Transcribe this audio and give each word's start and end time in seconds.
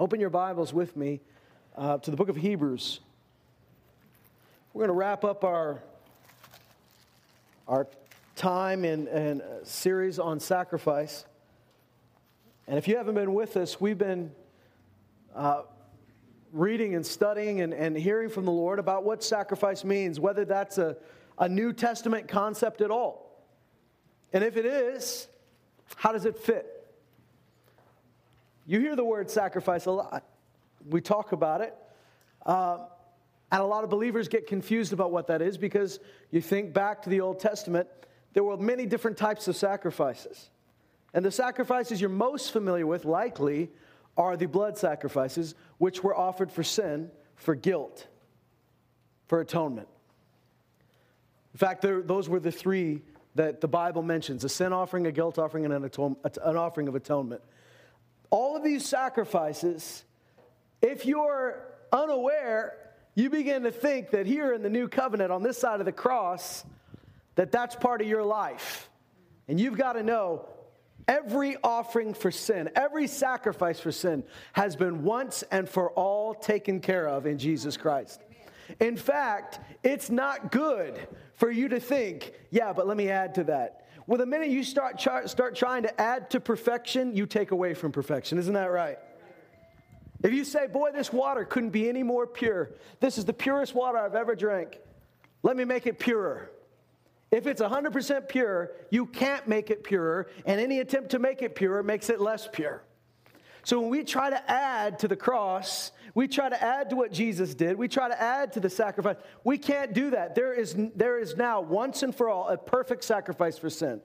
Open 0.00 0.20
your 0.20 0.30
Bibles 0.30 0.72
with 0.72 0.96
me 0.96 1.20
uh, 1.74 1.98
to 1.98 2.12
the 2.12 2.16
book 2.16 2.28
of 2.28 2.36
Hebrews. 2.36 3.00
We're 4.72 4.82
going 4.82 4.90
to 4.90 4.94
wrap 4.94 5.24
up 5.24 5.42
our, 5.42 5.82
our 7.66 7.88
time 8.36 8.84
in, 8.84 9.08
in 9.08 9.40
a 9.40 9.64
series 9.64 10.20
on 10.20 10.38
sacrifice. 10.38 11.24
And 12.68 12.78
if 12.78 12.86
you 12.86 12.96
haven't 12.96 13.16
been 13.16 13.34
with 13.34 13.56
us, 13.56 13.80
we've 13.80 13.98
been 13.98 14.30
uh, 15.34 15.62
reading 16.52 16.94
and 16.94 17.04
studying 17.04 17.60
and, 17.60 17.74
and 17.74 17.96
hearing 17.96 18.28
from 18.28 18.44
the 18.44 18.52
Lord 18.52 18.78
about 18.78 19.02
what 19.02 19.24
sacrifice 19.24 19.82
means, 19.82 20.20
whether 20.20 20.44
that's 20.44 20.78
a, 20.78 20.96
a 21.40 21.48
New 21.48 21.72
Testament 21.72 22.28
concept 22.28 22.82
at 22.82 22.92
all. 22.92 23.42
And 24.32 24.44
if 24.44 24.56
it 24.56 24.64
is, 24.64 25.26
how 25.96 26.12
does 26.12 26.24
it 26.24 26.38
fit? 26.38 26.77
You 28.68 28.80
hear 28.80 28.94
the 28.94 29.04
word 29.04 29.30
sacrifice 29.30 29.86
a 29.86 29.90
lot. 29.90 30.24
We 30.86 31.00
talk 31.00 31.32
about 31.32 31.62
it. 31.62 31.74
Uh, 32.44 32.80
and 33.50 33.62
a 33.62 33.64
lot 33.64 33.82
of 33.82 33.88
believers 33.88 34.28
get 34.28 34.46
confused 34.46 34.92
about 34.92 35.10
what 35.10 35.28
that 35.28 35.40
is 35.40 35.56
because 35.56 36.00
you 36.30 36.42
think 36.42 36.74
back 36.74 37.00
to 37.02 37.08
the 37.08 37.22
Old 37.22 37.40
Testament, 37.40 37.88
there 38.34 38.44
were 38.44 38.58
many 38.58 38.84
different 38.84 39.16
types 39.16 39.48
of 39.48 39.56
sacrifices. 39.56 40.50
And 41.14 41.24
the 41.24 41.30
sacrifices 41.30 41.98
you're 41.98 42.10
most 42.10 42.52
familiar 42.52 42.86
with, 42.86 43.06
likely, 43.06 43.70
are 44.18 44.36
the 44.36 44.44
blood 44.44 44.76
sacrifices, 44.76 45.54
which 45.78 46.04
were 46.04 46.14
offered 46.14 46.52
for 46.52 46.62
sin, 46.62 47.10
for 47.36 47.54
guilt, 47.54 48.06
for 49.28 49.40
atonement. 49.40 49.88
In 51.54 51.58
fact, 51.58 51.80
those 51.80 52.28
were 52.28 52.38
the 52.38 52.52
three 52.52 53.00
that 53.34 53.62
the 53.62 53.68
Bible 53.68 54.02
mentions 54.02 54.44
a 54.44 54.48
sin 54.50 54.74
offering, 54.74 55.06
a 55.06 55.12
guilt 55.12 55.38
offering, 55.38 55.64
and 55.64 55.72
an, 55.72 55.84
atone, 55.84 56.16
an 56.44 56.56
offering 56.58 56.86
of 56.86 56.94
atonement. 56.94 57.40
All 58.30 58.56
of 58.56 58.62
these 58.62 58.84
sacrifices, 58.86 60.04
if 60.82 61.06
you're 61.06 61.62
unaware, 61.92 62.76
you 63.14 63.30
begin 63.30 63.62
to 63.62 63.70
think 63.70 64.10
that 64.10 64.26
here 64.26 64.52
in 64.52 64.62
the 64.62 64.70
new 64.70 64.88
covenant 64.88 65.32
on 65.32 65.42
this 65.42 65.58
side 65.58 65.80
of 65.80 65.86
the 65.86 65.92
cross, 65.92 66.64
that 67.34 67.50
that's 67.50 67.74
part 67.74 68.00
of 68.00 68.06
your 68.06 68.24
life. 68.24 68.88
And 69.48 69.58
you've 69.58 69.78
got 69.78 69.94
to 69.94 70.02
know 70.02 70.46
every 71.06 71.56
offering 71.64 72.12
for 72.12 72.30
sin, 72.30 72.68
every 72.76 73.06
sacrifice 73.06 73.80
for 73.80 73.90
sin 73.90 74.22
has 74.52 74.76
been 74.76 75.02
once 75.02 75.42
and 75.50 75.68
for 75.68 75.90
all 75.90 76.34
taken 76.34 76.80
care 76.80 77.08
of 77.08 77.26
in 77.26 77.38
Jesus 77.38 77.76
Christ. 77.76 78.20
In 78.80 78.96
fact, 78.96 79.60
it's 79.82 80.10
not 80.10 80.52
good 80.52 81.08
for 81.34 81.50
you 81.50 81.68
to 81.68 81.80
think, 81.80 82.34
yeah, 82.50 82.72
but 82.72 82.86
let 82.86 82.96
me 82.96 83.08
add 83.08 83.34
to 83.36 83.44
that. 83.44 83.87
Well, 84.08 84.16
the 84.16 84.24
minute 84.24 84.48
you 84.48 84.64
start, 84.64 84.98
start 85.28 85.54
trying 85.54 85.82
to 85.82 86.00
add 86.00 86.30
to 86.30 86.40
perfection, 86.40 87.14
you 87.14 87.26
take 87.26 87.50
away 87.50 87.74
from 87.74 87.92
perfection. 87.92 88.38
Isn't 88.38 88.54
that 88.54 88.70
right? 88.70 88.98
If 90.22 90.32
you 90.32 90.44
say, 90.44 90.66
boy, 90.66 90.92
this 90.92 91.12
water 91.12 91.44
couldn't 91.44 91.70
be 91.70 91.90
any 91.90 92.02
more 92.02 92.26
pure, 92.26 92.70
this 93.00 93.18
is 93.18 93.26
the 93.26 93.34
purest 93.34 93.74
water 93.74 93.98
I've 93.98 94.14
ever 94.14 94.34
drank, 94.34 94.78
let 95.42 95.58
me 95.58 95.66
make 95.66 95.86
it 95.86 95.98
purer. 95.98 96.50
If 97.30 97.46
it's 97.46 97.60
100% 97.60 98.30
pure, 98.30 98.70
you 98.88 99.04
can't 99.04 99.46
make 99.46 99.68
it 99.68 99.84
purer, 99.84 100.30
and 100.46 100.58
any 100.58 100.80
attempt 100.80 101.10
to 101.10 101.18
make 101.18 101.42
it 101.42 101.54
purer 101.54 101.82
makes 101.82 102.08
it 102.08 102.18
less 102.18 102.48
pure. 102.50 102.82
So 103.62 103.78
when 103.78 103.90
we 103.90 104.04
try 104.04 104.30
to 104.30 104.50
add 104.50 105.00
to 105.00 105.08
the 105.08 105.16
cross, 105.16 105.92
we 106.14 106.28
try 106.28 106.48
to 106.48 106.62
add 106.62 106.90
to 106.90 106.96
what 106.96 107.12
Jesus 107.12 107.54
did, 107.54 107.76
we 107.76 107.88
try 107.88 108.08
to 108.08 108.20
add 108.20 108.52
to 108.54 108.60
the 108.60 108.70
sacrifice, 108.70 109.16
we 109.44 109.58
can't 109.58 109.92
do 109.92 110.10
that. 110.10 110.34
There 110.34 110.52
is, 110.52 110.74
there 110.94 111.18
is 111.18 111.36
now, 111.36 111.60
once 111.60 112.02
and 112.02 112.14
for 112.14 112.28
all, 112.28 112.48
a 112.48 112.56
perfect 112.56 113.04
sacrifice 113.04 113.58
for 113.58 113.70
sin. 113.70 114.00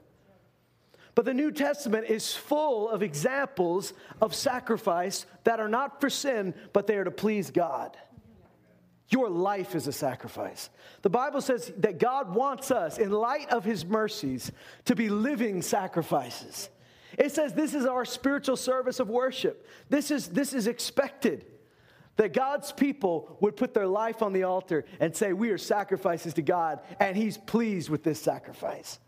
But 1.15 1.25
the 1.25 1.33
New 1.33 1.51
Testament 1.51 2.07
is 2.09 2.33
full 2.33 2.89
of 2.89 3.03
examples 3.03 3.93
of 4.19 4.33
sacrifice 4.33 5.25
that 5.43 5.59
are 5.59 5.67
not 5.67 6.01
for 6.01 6.09
sin, 6.09 6.55
but 6.73 6.87
they 6.87 6.97
are 6.97 7.03
to 7.03 7.11
please 7.11 7.51
God. 7.51 7.95
Your 9.09 9.29
life 9.29 9.75
is 9.75 9.85
a 9.85 9.91
sacrifice. 9.91 10.71
The 11.03 11.09
Bible 11.09 11.41
says 11.41 11.71
that 11.77 11.99
God 11.99 12.33
wants 12.33 12.71
us, 12.71 12.97
in 12.97 13.11
light 13.11 13.51
of 13.51 13.63
his 13.63 13.85
mercies, 13.85 14.51
to 14.85 14.95
be 14.95 15.07
living 15.09 15.61
sacrifices. 15.61 16.69
It 17.19 17.31
says 17.31 17.53
this 17.53 17.75
is 17.75 17.85
our 17.85 18.05
spiritual 18.05 18.57
service 18.57 18.99
of 18.99 19.09
worship. 19.09 19.67
This 19.89 20.09
is, 20.09 20.29
this 20.29 20.51
is 20.51 20.66
expected 20.66 21.45
that 22.16 22.34
God's 22.34 22.72
people 22.72 23.38
would 23.40 23.56
put 23.56 23.74
their 23.74 23.88
life 23.88 24.22
on 24.22 24.34
the 24.34 24.44
altar 24.44 24.85
and 25.00 25.16
say, 25.16 25.34
We 25.34 25.50
are 25.50 25.57
sacrifices 25.57 26.34
to 26.35 26.41
God, 26.41 26.79
and 27.00 27.18
He's 27.18 27.38
pleased 27.38 27.90
with 27.90 28.03
this 28.03 28.22
sacrifice. 28.22 29.00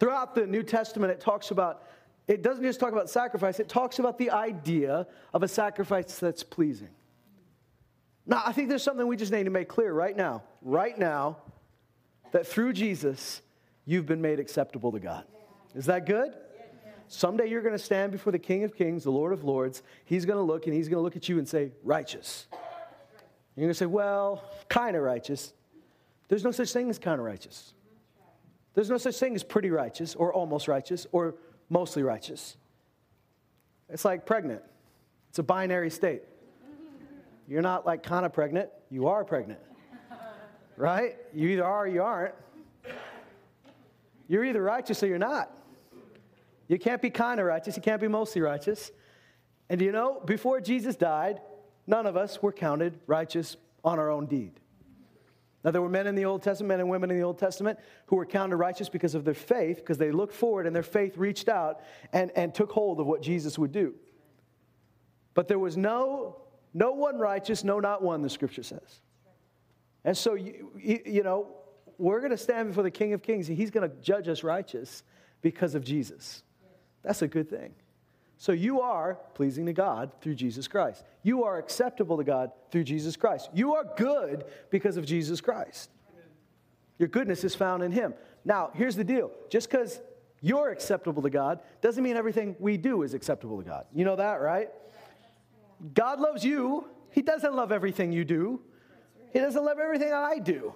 Throughout 0.00 0.34
the 0.34 0.46
New 0.46 0.62
Testament, 0.62 1.12
it 1.12 1.20
talks 1.20 1.50
about, 1.50 1.84
it 2.26 2.42
doesn't 2.42 2.64
just 2.64 2.80
talk 2.80 2.92
about 2.92 3.10
sacrifice, 3.10 3.60
it 3.60 3.68
talks 3.68 3.98
about 3.98 4.18
the 4.18 4.30
idea 4.30 5.06
of 5.34 5.42
a 5.42 5.48
sacrifice 5.48 6.18
that's 6.18 6.42
pleasing. 6.42 6.88
Now, 8.26 8.42
I 8.44 8.52
think 8.52 8.68
there's 8.68 8.82
something 8.82 9.06
we 9.06 9.16
just 9.16 9.32
need 9.32 9.44
to 9.44 9.50
make 9.50 9.68
clear 9.68 9.92
right 9.92 10.16
now, 10.16 10.42
right 10.62 10.96
now, 10.96 11.38
that 12.30 12.46
through 12.46 12.72
Jesus, 12.72 13.42
you've 13.84 14.06
been 14.06 14.22
made 14.22 14.40
acceptable 14.40 14.92
to 14.92 15.00
God. 15.00 15.24
Is 15.74 15.86
that 15.86 16.06
good? 16.06 16.34
Someday 17.14 17.46
you're 17.46 17.60
going 17.60 17.76
to 17.76 17.78
stand 17.78 18.10
before 18.10 18.32
the 18.32 18.38
King 18.38 18.64
of 18.64 18.74
Kings, 18.74 19.04
the 19.04 19.10
Lord 19.10 19.34
of 19.34 19.44
Lords. 19.44 19.82
He's 20.06 20.24
going 20.24 20.38
to 20.38 20.42
look 20.42 20.64
and 20.64 20.74
he's 20.74 20.88
going 20.88 20.96
to 20.96 21.02
look 21.02 21.14
at 21.14 21.28
you 21.28 21.36
and 21.36 21.46
say, 21.46 21.72
righteous. 21.84 22.46
And 22.50 22.58
You're 23.54 23.66
going 23.66 23.74
to 23.74 23.78
say, 23.78 23.84
well, 23.84 24.42
kind 24.70 24.96
of 24.96 25.02
righteous. 25.02 25.52
There's 26.28 26.42
no 26.42 26.52
such 26.52 26.72
thing 26.72 26.88
as 26.88 26.98
kind 26.98 27.20
of 27.20 27.26
righteous. 27.26 27.74
There's 28.72 28.88
no 28.88 28.96
such 28.96 29.16
thing 29.16 29.34
as 29.34 29.44
pretty 29.44 29.68
righteous 29.68 30.14
or 30.14 30.32
almost 30.32 30.68
righteous 30.68 31.06
or 31.12 31.34
mostly 31.68 32.02
righteous. 32.02 32.56
It's 33.90 34.06
like 34.06 34.24
pregnant, 34.24 34.62
it's 35.28 35.38
a 35.38 35.42
binary 35.42 35.90
state. 35.90 36.22
You're 37.46 37.60
not 37.60 37.84
like 37.84 38.02
kind 38.02 38.24
of 38.24 38.32
pregnant, 38.32 38.70
you 38.88 39.08
are 39.08 39.22
pregnant. 39.22 39.60
Right? 40.78 41.18
You 41.34 41.48
either 41.50 41.64
are 41.66 41.84
or 41.84 41.88
you 41.88 42.02
aren't. 42.02 42.34
You're 44.28 44.46
either 44.46 44.62
righteous 44.62 45.02
or 45.02 45.08
you're 45.08 45.18
not. 45.18 45.58
You 46.72 46.78
can't 46.78 47.02
be 47.02 47.10
kind 47.10 47.38
of 47.38 47.44
righteous, 47.44 47.76
you 47.76 47.82
can't 47.82 48.00
be 48.00 48.08
mostly 48.08 48.40
righteous. 48.40 48.92
And 49.68 49.78
you 49.82 49.92
know, 49.92 50.22
before 50.24 50.58
Jesus 50.58 50.96
died, 50.96 51.42
none 51.86 52.06
of 52.06 52.16
us 52.16 52.40
were 52.40 52.50
counted 52.50 52.98
righteous 53.06 53.58
on 53.84 53.98
our 53.98 54.10
own 54.10 54.24
deed. 54.24 54.58
Now, 55.62 55.70
there 55.70 55.82
were 55.82 55.90
men 55.90 56.06
in 56.06 56.14
the 56.14 56.24
Old 56.24 56.42
Testament, 56.42 56.68
men 56.68 56.80
and 56.80 56.88
women 56.88 57.10
in 57.10 57.18
the 57.18 57.24
Old 57.24 57.38
Testament 57.38 57.78
who 58.06 58.16
were 58.16 58.24
counted 58.24 58.56
righteous 58.56 58.88
because 58.88 59.14
of 59.14 59.26
their 59.26 59.34
faith, 59.34 59.76
because 59.76 59.98
they 59.98 60.10
looked 60.12 60.32
forward 60.32 60.66
and 60.66 60.74
their 60.74 60.82
faith 60.82 61.18
reached 61.18 61.50
out 61.50 61.82
and, 62.10 62.30
and 62.36 62.54
took 62.54 62.72
hold 62.72 63.00
of 63.00 63.06
what 63.06 63.20
Jesus 63.20 63.58
would 63.58 63.70
do. 63.70 63.92
But 65.34 65.48
there 65.48 65.58
was 65.58 65.76
no, 65.76 66.40
no 66.72 66.92
one 66.92 67.18
righteous, 67.18 67.64
no, 67.64 67.80
not 67.80 68.02
one, 68.02 68.22
the 68.22 68.30
scripture 68.30 68.62
says. 68.62 69.02
And 70.06 70.16
so, 70.16 70.32
you, 70.36 70.70
you 71.04 71.22
know, 71.22 71.48
we're 71.98 72.20
going 72.20 72.30
to 72.30 72.38
stand 72.38 72.68
before 72.68 72.82
the 72.82 72.90
King 72.90 73.12
of 73.12 73.22
Kings 73.22 73.50
and 73.50 73.58
he's 73.58 73.70
going 73.70 73.88
to 73.88 73.94
judge 73.96 74.26
us 74.26 74.42
righteous 74.42 75.02
because 75.42 75.74
of 75.74 75.84
Jesus. 75.84 76.42
That's 77.02 77.22
a 77.22 77.28
good 77.28 77.48
thing. 77.48 77.74
So 78.38 78.50
you 78.50 78.80
are 78.80 79.18
pleasing 79.34 79.66
to 79.66 79.72
God 79.72 80.10
through 80.20 80.34
Jesus 80.34 80.66
Christ. 80.66 81.04
You 81.22 81.44
are 81.44 81.58
acceptable 81.58 82.16
to 82.16 82.24
God 82.24 82.50
through 82.72 82.84
Jesus 82.84 83.16
Christ. 83.16 83.48
You 83.54 83.74
are 83.74 83.84
good 83.96 84.44
because 84.70 84.96
of 84.96 85.06
Jesus 85.06 85.40
Christ. 85.40 85.90
Your 86.98 87.08
goodness 87.08 87.44
is 87.44 87.54
found 87.54 87.82
in 87.82 87.92
Him. 87.92 88.14
Now, 88.44 88.70
here's 88.74 88.96
the 88.96 89.04
deal 89.04 89.30
just 89.48 89.70
because 89.70 90.00
you're 90.40 90.70
acceptable 90.70 91.22
to 91.22 91.30
God 91.30 91.60
doesn't 91.80 92.02
mean 92.02 92.16
everything 92.16 92.56
we 92.58 92.76
do 92.76 93.02
is 93.02 93.14
acceptable 93.14 93.62
to 93.62 93.68
God. 93.68 93.86
You 93.94 94.04
know 94.04 94.16
that, 94.16 94.40
right? 94.40 94.70
God 95.94 96.18
loves 96.20 96.44
you. 96.44 96.88
He 97.10 97.22
doesn't 97.22 97.54
love 97.54 97.70
everything 97.70 98.10
you 98.10 98.24
do, 98.24 98.60
He 99.32 99.38
doesn't 99.38 99.64
love 99.64 99.78
everything 99.78 100.12
I 100.12 100.38
do. 100.38 100.74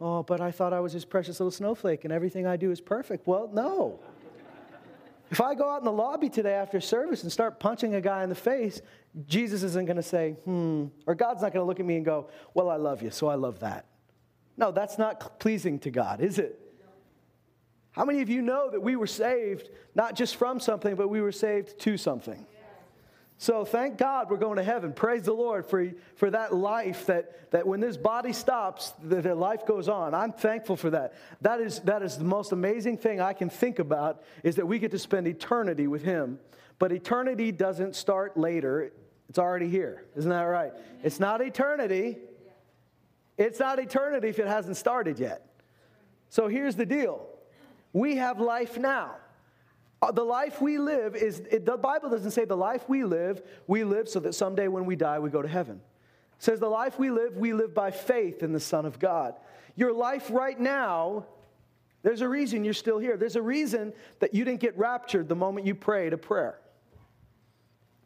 Oh, 0.00 0.22
but 0.22 0.40
I 0.40 0.50
thought 0.50 0.72
I 0.72 0.80
was 0.80 0.92
His 0.92 1.04
precious 1.04 1.40
little 1.40 1.50
snowflake 1.50 2.04
and 2.04 2.12
everything 2.12 2.46
I 2.46 2.56
do 2.56 2.70
is 2.70 2.80
perfect. 2.80 3.26
Well, 3.26 3.50
no. 3.52 4.00
If 5.30 5.40
I 5.40 5.54
go 5.54 5.70
out 5.70 5.78
in 5.78 5.84
the 5.84 5.92
lobby 5.92 6.28
today 6.28 6.54
after 6.54 6.80
service 6.80 7.22
and 7.22 7.30
start 7.30 7.60
punching 7.60 7.94
a 7.94 8.00
guy 8.00 8.22
in 8.22 8.28
the 8.28 8.34
face, 8.34 8.80
Jesus 9.26 9.62
isn't 9.62 9.84
going 9.86 9.96
to 9.96 10.02
say, 10.02 10.32
hmm, 10.44 10.86
or 11.06 11.14
God's 11.14 11.42
not 11.42 11.52
going 11.52 11.62
to 11.62 11.66
look 11.66 11.80
at 11.80 11.86
me 11.86 11.96
and 11.96 12.04
go, 12.04 12.28
well, 12.54 12.70
I 12.70 12.76
love 12.76 13.02
you, 13.02 13.10
so 13.10 13.28
I 13.28 13.34
love 13.34 13.60
that. 13.60 13.86
No, 14.56 14.72
that's 14.72 14.98
not 14.98 15.38
pleasing 15.38 15.78
to 15.80 15.90
God, 15.90 16.20
is 16.20 16.38
it? 16.38 16.58
How 17.92 18.04
many 18.04 18.22
of 18.22 18.28
you 18.28 18.42
know 18.42 18.70
that 18.70 18.80
we 18.80 18.96
were 18.96 19.06
saved 19.06 19.70
not 19.94 20.14
just 20.14 20.36
from 20.36 20.60
something, 20.60 20.94
but 20.94 21.08
we 21.08 21.20
were 21.20 21.32
saved 21.32 21.78
to 21.80 21.96
something? 21.96 22.46
So 23.40 23.64
thank 23.64 23.98
God 23.98 24.30
we're 24.30 24.36
going 24.36 24.56
to 24.56 24.64
heaven. 24.64 24.92
Praise 24.92 25.22
the 25.22 25.32
Lord 25.32 25.64
for, 25.64 25.92
for 26.16 26.28
that 26.28 26.52
life 26.52 27.06
that, 27.06 27.52
that 27.52 27.64
when 27.68 27.78
this 27.78 27.96
body 27.96 28.32
stops, 28.32 28.92
that 29.04 29.36
life 29.36 29.64
goes 29.64 29.88
on. 29.88 30.12
I'm 30.12 30.32
thankful 30.32 30.74
for 30.74 30.90
that. 30.90 31.14
That 31.42 31.60
is, 31.60 31.78
that 31.80 32.02
is 32.02 32.18
the 32.18 32.24
most 32.24 32.50
amazing 32.50 32.98
thing 32.98 33.20
I 33.20 33.32
can 33.32 33.48
think 33.48 33.78
about 33.78 34.24
is 34.42 34.56
that 34.56 34.66
we 34.66 34.80
get 34.80 34.90
to 34.90 34.98
spend 34.98 35.28
eternity 35.28 35.86
with 35.86 36.02
Him. 36.02 36.40
But 36.80 36.90
eternity 36.90 37.52
doesn't 37.52 37.94
start 37.94 38.36
later. 38.36 38.92
It's 39.28 39.38
already 39.38 39.68
here. 39.68 40.04
Isn't 40.16 40.30
that 40.30 40.42
right? 40.42 40.72
It's 41.04 41.20
not 41.20 41.40
eternity. 41.40 42.18
It's 43.36 43.60
not 43.60 43.78
eternity 43.78 44.28
if 44.28 44.40
it 44.40 44.48
hasn't 44.48 44.76
started 44.76 45.20
yet. 45.20 45.46
So 46.28 46.48
here's 46.48 46.74
the 46.74 46.86
deal. 46.86 47.28
We 47.92 48.16
have 48.16 48.40
life 48.40 48.78
now. 48.78 49.14
Uh, 50.00 50.12
the 50.12 50.24
life 50.24 50.60
we 50.60 50.78
live 50.78 51.16
is, 51.16 51.40
it, 51.50 51.66
the 51.66 51.76
Bible 51.76 52.08
doesn't 52.08 52.30
say 52.30 52.44
the 52.44 52.56
life 52.56 52.88
we 52.88 53.04
live, 53.04 53.42
we 53.66 53.82
live 53.82 54.08
so 54.08 54.20
that 54.20 54.34
someday 54.34 54.68
when 54.68 54.86
we 54.86 54.94
die, 54.94 55.18
we 55.18 55.30
go 55.30 55.42
to 55.42 55.48
heaven. 55.48 55.80
It 56.38 56.42
says 56.44 56.60
the 56.60 56.68
life 56.68 56.98
we 56.98 57.10
live, 57.10 57.36
we 57.36 57.52
live 57.52 57.74
by 57.74 57.90
faith 57.90 58.42
in 58.42 58.52
the 58.52 58.60
Son 58.60 58.86
of 58.86 59.00
God. 59.00 59.34
Your 59.74 59.92
life 59.92 60.30
right 60.30 60.58
now, 60.58 61.26
there's 62.02 62.20
a 62.20 62.28
reason 62.28 62.64
you're 62.64 62.74
still 62.74 62.98
here. 63.00 63.16
There's 63.16 63.36
a 63.36 63.42
reason 63.42 63.92
that 64.20 64.34
you 64.34 64.44
didn't 64.44 64.60
get 64.60 64.78
raptured 64.78 65.28
the 65.28 65.34
moment 65.34 65.66
you 65.66 65.74
prayed 65.74 66.12
a 66.12 66.18
prayer. 66.18 66.60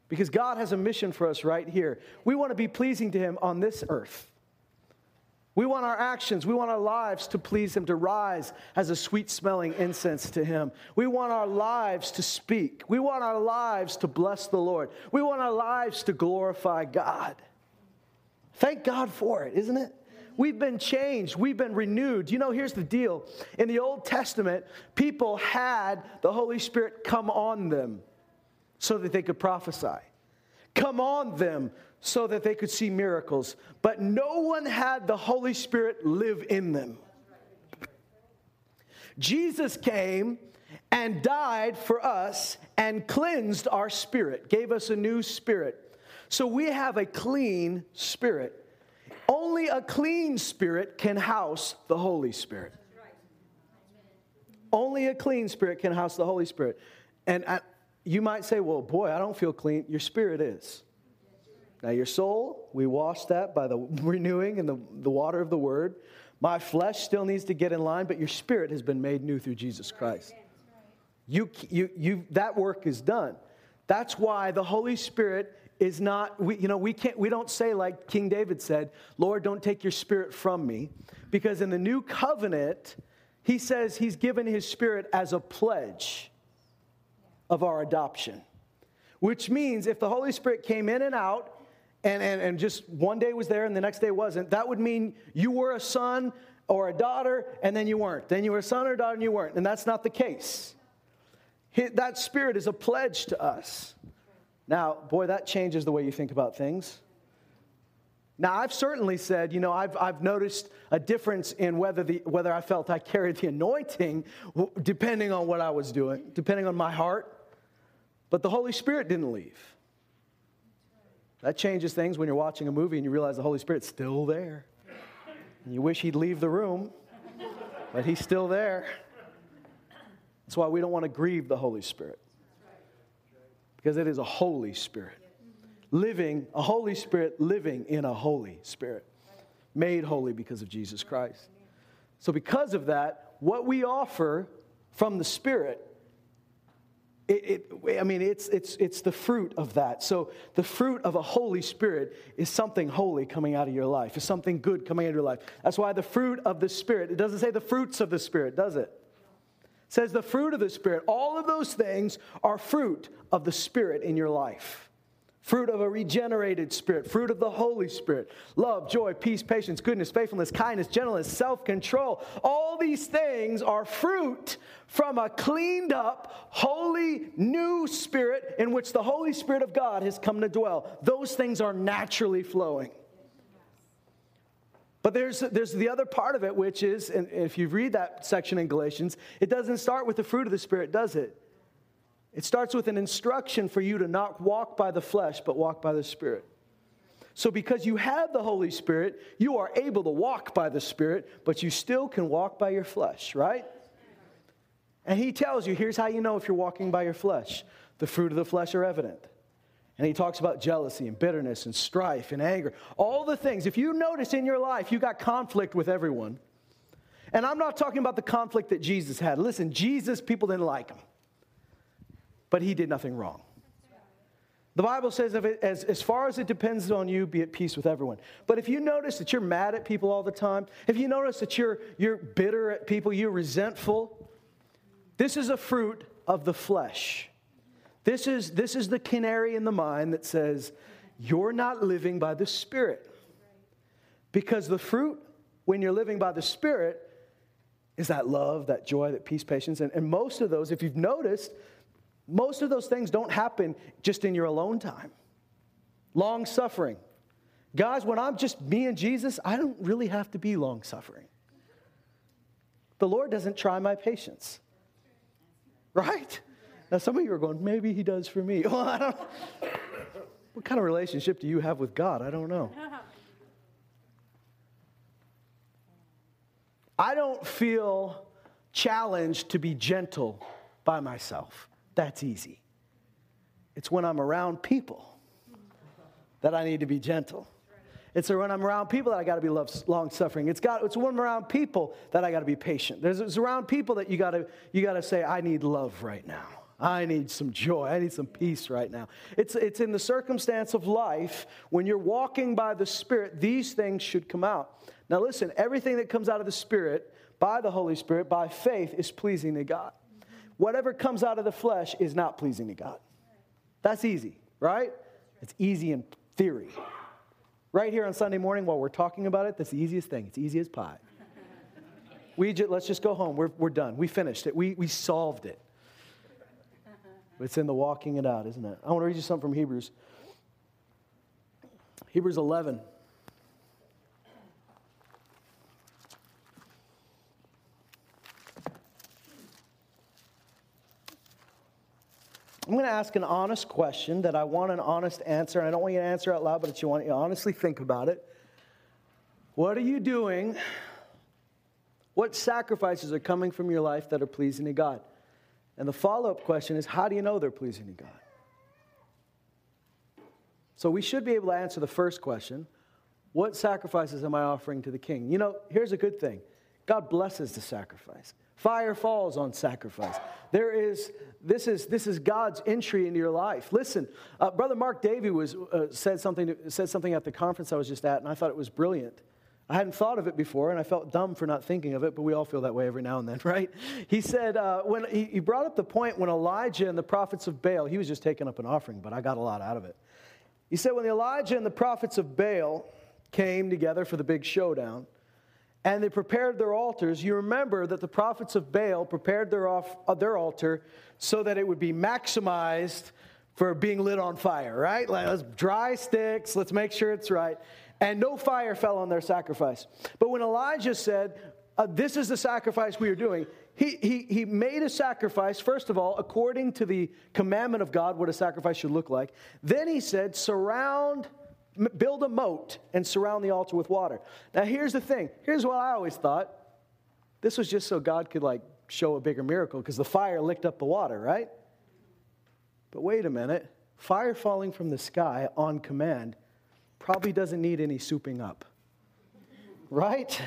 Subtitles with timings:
[0.08, 1.98] Because God has a mission for us right here.
[2.24, 4.31] We want to be pleasing to Him on this earth.
[5.54, 8.96] We want our actions, we want our lives to please Him, to rise as a
[8.96, 10.72] sweet smelling incense to Him.
[10.96, 12.82] We want our lives to speak.
[12.88, 14.90] We want our lives to bless the Lord.
[15.10, 17.36] We want our lives to glorify God.
[18.54, 19.94] Thank God for it, isn't it?
[20.38, 21.36] We've been changed.
[21.36, 22.30] We've been renewed.
[22.30, 23.26] You know, here's the deal.
[23.58, 24.64] In the Old Testament,
[24.94, 28.00] people had the Holy Spirit come on them
[28.78, 30.00] so that they could prophesy,
[30.74, 31.70] come on them
[32.02, 33.54] so that they could see miracles.
[33.80, 36.98] But no one had the Holy Spirit live in them.
[39.18, 40.38] Jesus came
[40.90, 45.96] and died for us and cleansed our spirit, gave us a new spirit.
[46.28, 48.58] So we have a clean spirit.
[49.28, 52.72] Only a clean spirit can house the Holy Spirit.
[54.72, 56.80] Only a clean spirit can house the Holy Spirit.
[57.28, 57.60] And I,
[58.02, 59.84] you might say, well, boy, I don't feel clean.
[59.88, 60.82] Your spirit is.
[61.82, 65.58] Now, your soul, we wash that by the renewing and the, the water of the
[65.58, 65.96] word.
[66.40, 69.38] My flesh still needs to get in line, but your spirit has been made new
[69.38, 70.34] through Jesus Christ.
[71.28, 73.36] You, you, you, that work is done.
[73.86, 77.74] That's why the Holy Spirit is not, we, you know, we can't, we don't say
[77.74, 80.90] like King David said, Lord, don't take your spirit from me.
[81.30, 82.96] Because in the new covenant,
[83.42, 86.30] he says he's given his spirit as a pledge
[87.50, 88.42] of our adoption.
[89.20, 91.61] Which means if the Holy Spirit came in and out
[92.04, 94.80] and, and, and just one day was there and the next day wasn't, that would
[94.80, 96.32] mean you were a son
[96.68, 98.28] or a daughter and then you weren't.
[98.28, 99.56] Then you were a son or a daughter and you weren't.
[99.56, 100.74] And that's not the case.
[101.94, 103.94] That spirit is a pledge to us.
[104.68, 107.00] Now, boy, that changes the way you think about things.
[108.38, 112.52] Now, I've certainly said, you know, I've, I've noticed a difference in whether, the, whether
[112.52, 114.24] I felt I carried the anointing
[114.82, 117.38] depending on what I was doing, depending on my heart.
[118.30, 119.71] But the Holy Spirit didn't leave.
[121.42, 124.26] That changes things when you're watching a movie and you realize the Holy Spirit's still
[124.26, 124.64] there.
[125.64, 126.90] And you wish he'd leave the room,
[127.92, 128.86] but he's still there.
[130.46, 132.18] That's why we don't want to grieve the Holy Spirit.
[133.76, 135.18] Because it is a Holy Spirit.
[135.90, 139.04] Living, a Holy Spirit living in a Holy Spirit.
[139.74, 141.48] Made holy because of Jesus Christ.
[142.20, 144.46] So, because of that, what we offer
[144.92, 145.84] from the Spirit
[147.28, 150.02] it, it, I mean, it's, it's, it's the fruit of that.
[150.02, 154.16] So, the fruit of a Holy Spirit is something holy coming out of your life,
[154.16, 155.38] is something good coming out of your life.
[155.62, 158.56] That's why the fruit of the Spirit, it doesn't say the fruits of the Spirit,
[158.56, 158.90] does it?
[159.62, 161.04] It says the fruit of the Spirit.
[161.06, 164.88] All of those things are fruit of the Spirit in your life
[165.42, 170.10] fruit of a regenerated spirit, fruit of the Holy Spirit, love, joy, peace, patience, goodness,
[170.10, 172.24] faithfulness, kindness, gentleness, self control.
[172.42, 174.56] All these things are fruit
[174.86, 180.18] from a cleaned up, holy, new spirit in which the Holy Spirit of God has
[180.18, 180.98] come to dwell.
[181.02, 182.90] Those things are naturally flowing.
[185.02, 188.24] But there's, there's the other part of it, which is, and if you read that
[188.24, 191.36] section in Galatians, it doesn't start with the fruit of the Spirit, does it?
[192.34, 195.82] It starts with an instruction for you to not walk by the flesh, but walk
[195.82, 196.44] by the Spirit.
[197.34, 201.44] So, because you have the Holy Spirit, you are able to walk by the Spirit,
[201.44, 203.64] but you still can walk by your flesh, right?
[205.04, 207.64] And he tells you here's how you know if you're walking by your flesh
[207.98, 209.20] the fruit of the flesh are evident.
[209.96, 213.64] And he talks about jealousy and bitterness and strife and anger, all the things.
[213.64, 216.40] If you notice in your life, you got conflict with everyone.
[217.32, 219.38] And I'm not talking about the conflict that Jesus had.
[219.38, 220.98] Listen, Jesus, people didn't like him
[222.52, 223.40] but he did nothing wrong.
[224.76, 227.76] The Bible says, it, as, as far as it depends on you, be at peace
[227.76, 228.18] with everyone.
[228.46, 231.40] But if you notice that you're mad at people all the time, if you notice
[231.40, 234.30] that you're, you're bitter at people, you're resentful,
[235.16, 237.30] this is a fruit of the flesh.
[238.04, 240.72] This is, this is the canary in the mine that says,
[241.18, 243.10] you're not living by the Spirit.
[244.30, 245.18] Because the fruit,
[245.64, 247.00] when you're living by the Spirit,
[247.96, 249.80] is that love, that joy, that peace, patience.
[249.80, 251.50] And, and most of those, if you've noticed,
[252.32, 255.10] most of those things don't happen just in your alone time.
[256.14, 256.96] Long suffering.
[257.76, 261.26] Guys, when I'm just me and Jesus, I don't really have to be long suffering.
[262.98, 264.60] The Lord doesn't try my patience.
[265.94, 266.40] Right?
[266.90, 268.62] Now, some of you are going, maybe He does for me.
[268.66, 269.16] Well, I don't.
[270.52, 272.20] What kind of relationship do you have with God?
[272.20, 272.70] I don't know.
[276.98, 278.26] I don't feel
[278.72, 280.46] challenged to be gentle
[280.84, 281.68] by myself.
[281.94, 282.60] That's easy.
[283.74, 285.18] It's when I'm around people
[286.40, 287.48] that I need to be gentle.
[288.14, 290.48] It's when I'm around people that I got to be long suffering.
[290.48, 293.00] It's got it's when I'm around people that I got to be patient.
[293.00, 296.02] There's it's around people that you got to you got to say I need love
[296.02, 296.46] right now.
[296.78, 297.86] I need some joy.
[297.86, 299.08] I need some peace right now.
[299.38, 304.02] It's it's in the circumstance of life when you're walking by the Spirit, these things
[304.02, 304.86] should come out.
[305.08, 308.94] Now listen, everything that comes out of the Spirit by the Holy Spirit by faith
[308.98, 309.92] is pleasing to God.
[310.62, 313.00] Whatever comes out of the flesh is not pleasing to God.
[313.82, 314.92] That's easy, right?
[315.40, 316.04] It's easy in
[316.36, 316.68] theory.
[317.72, 320.24] Right here on Sunday morning while we're talking about it, that's the easiest thing.
[320.28, 320.98] It's easy as pie.
[322.36, 323.34] we just, let's just go home.
[323.34, 323.96] We're, we're done.
[323.96, 324.54] We finished it.
[324.54, 325.60] We, we solved it.
[327.40, 328.78] It's in the walking it out, isn't it?
[328.84, 329.90] I want to read you something from Hebrews.
[332.10, 332.78] Hebrews 11.
[342.66, 345.60] I'm going to ask an honest question that I want an honest answer.
[345.60, 347.80] I don't want you to answer out loud, but you want you to honestly think
[347.80, 348.24] about it.
[349.54, 350.56] What are you doing?
[352.14, 355.00] What sacrifices are coming from your life that are pleasing to God?
[355.76, 358.08] And the follow up question is how do you know they're pleasing to God?
[360.76, 362.66] So we should be able to answer the first question
[363.32, 365.30] What sacrifices am I offering to the king?
[365.30, 366.42] You know, here's a good thing
[366.86, 368.34] God blesses the sacrifice.
[368.56, 370.16] Fire falls on sacrifice.
[370.52, 371.10] There is,
[371.42, 373.72] this is, this is God's entry into your life.
[373.72, 374.06] Listen,
[374.40, 377.88] uh, Brother Mark Davy was, uh, said, something, said something at the conference I was
[377.88, 379.22] just at, and I thought it was brilliant.
[379.68, 382.14] I hadn't thought of it before, and I felt dumb for not thinking of it,
[382.14, 383.70] but we all feel that way every now and then, right?
[384.08, 387.46] He said, uh, when he, he brought up the point when Elijah and the prophets
[387.46, 389.76] of Baal, he was just taking up an offering, but I got a lot out
[389.76, 389.96] of it.
[390.68, 392.92] He said, when the Elijah and the prophets of Baal
[393.30, 395.06] came together for the big showdown,
[395.84, 397.22] and they prepared their altars.
[397.22, 400.82] You remember that the prophets of Baal prepared their, off, uh, their altar
[401.18, 403.10] so that it would be maximized
[403.54, 405.08] for being lit on fire, right?
[405.08, 407.58] Like, let's dry sticks, let's make sure it's right.
[408.00, 409.86] And no fire fell on their sacrifice.
[410.18, 411.38] But when Elijah said,
[411.78, 415.88] uh, This is the sacrifice we are doing, he, he, he made a sacrifice, first
[415.90, 419.32] of all, according to the commandment of God, what a sacrifice should look like.
[419.62, 421.28] Then he said, Surround
[421.96, 424.20] build a moat and surround the altar with water.
[424.54, 425.30] Now, here's the thing.
[425.42, 426.50] Here's what I always thought.
[427.40, 430.66] This was just so God could like show a bigger miracle because the fire licked
[430.66, 431.48] up the water, right?
[432.90, 433.72] But wait a minute.
[433.96, 436.36] Fire falling from the sky on command
[436.98, 438.64] probably doesn't need any souping up.
[439.90, 440.40] Right?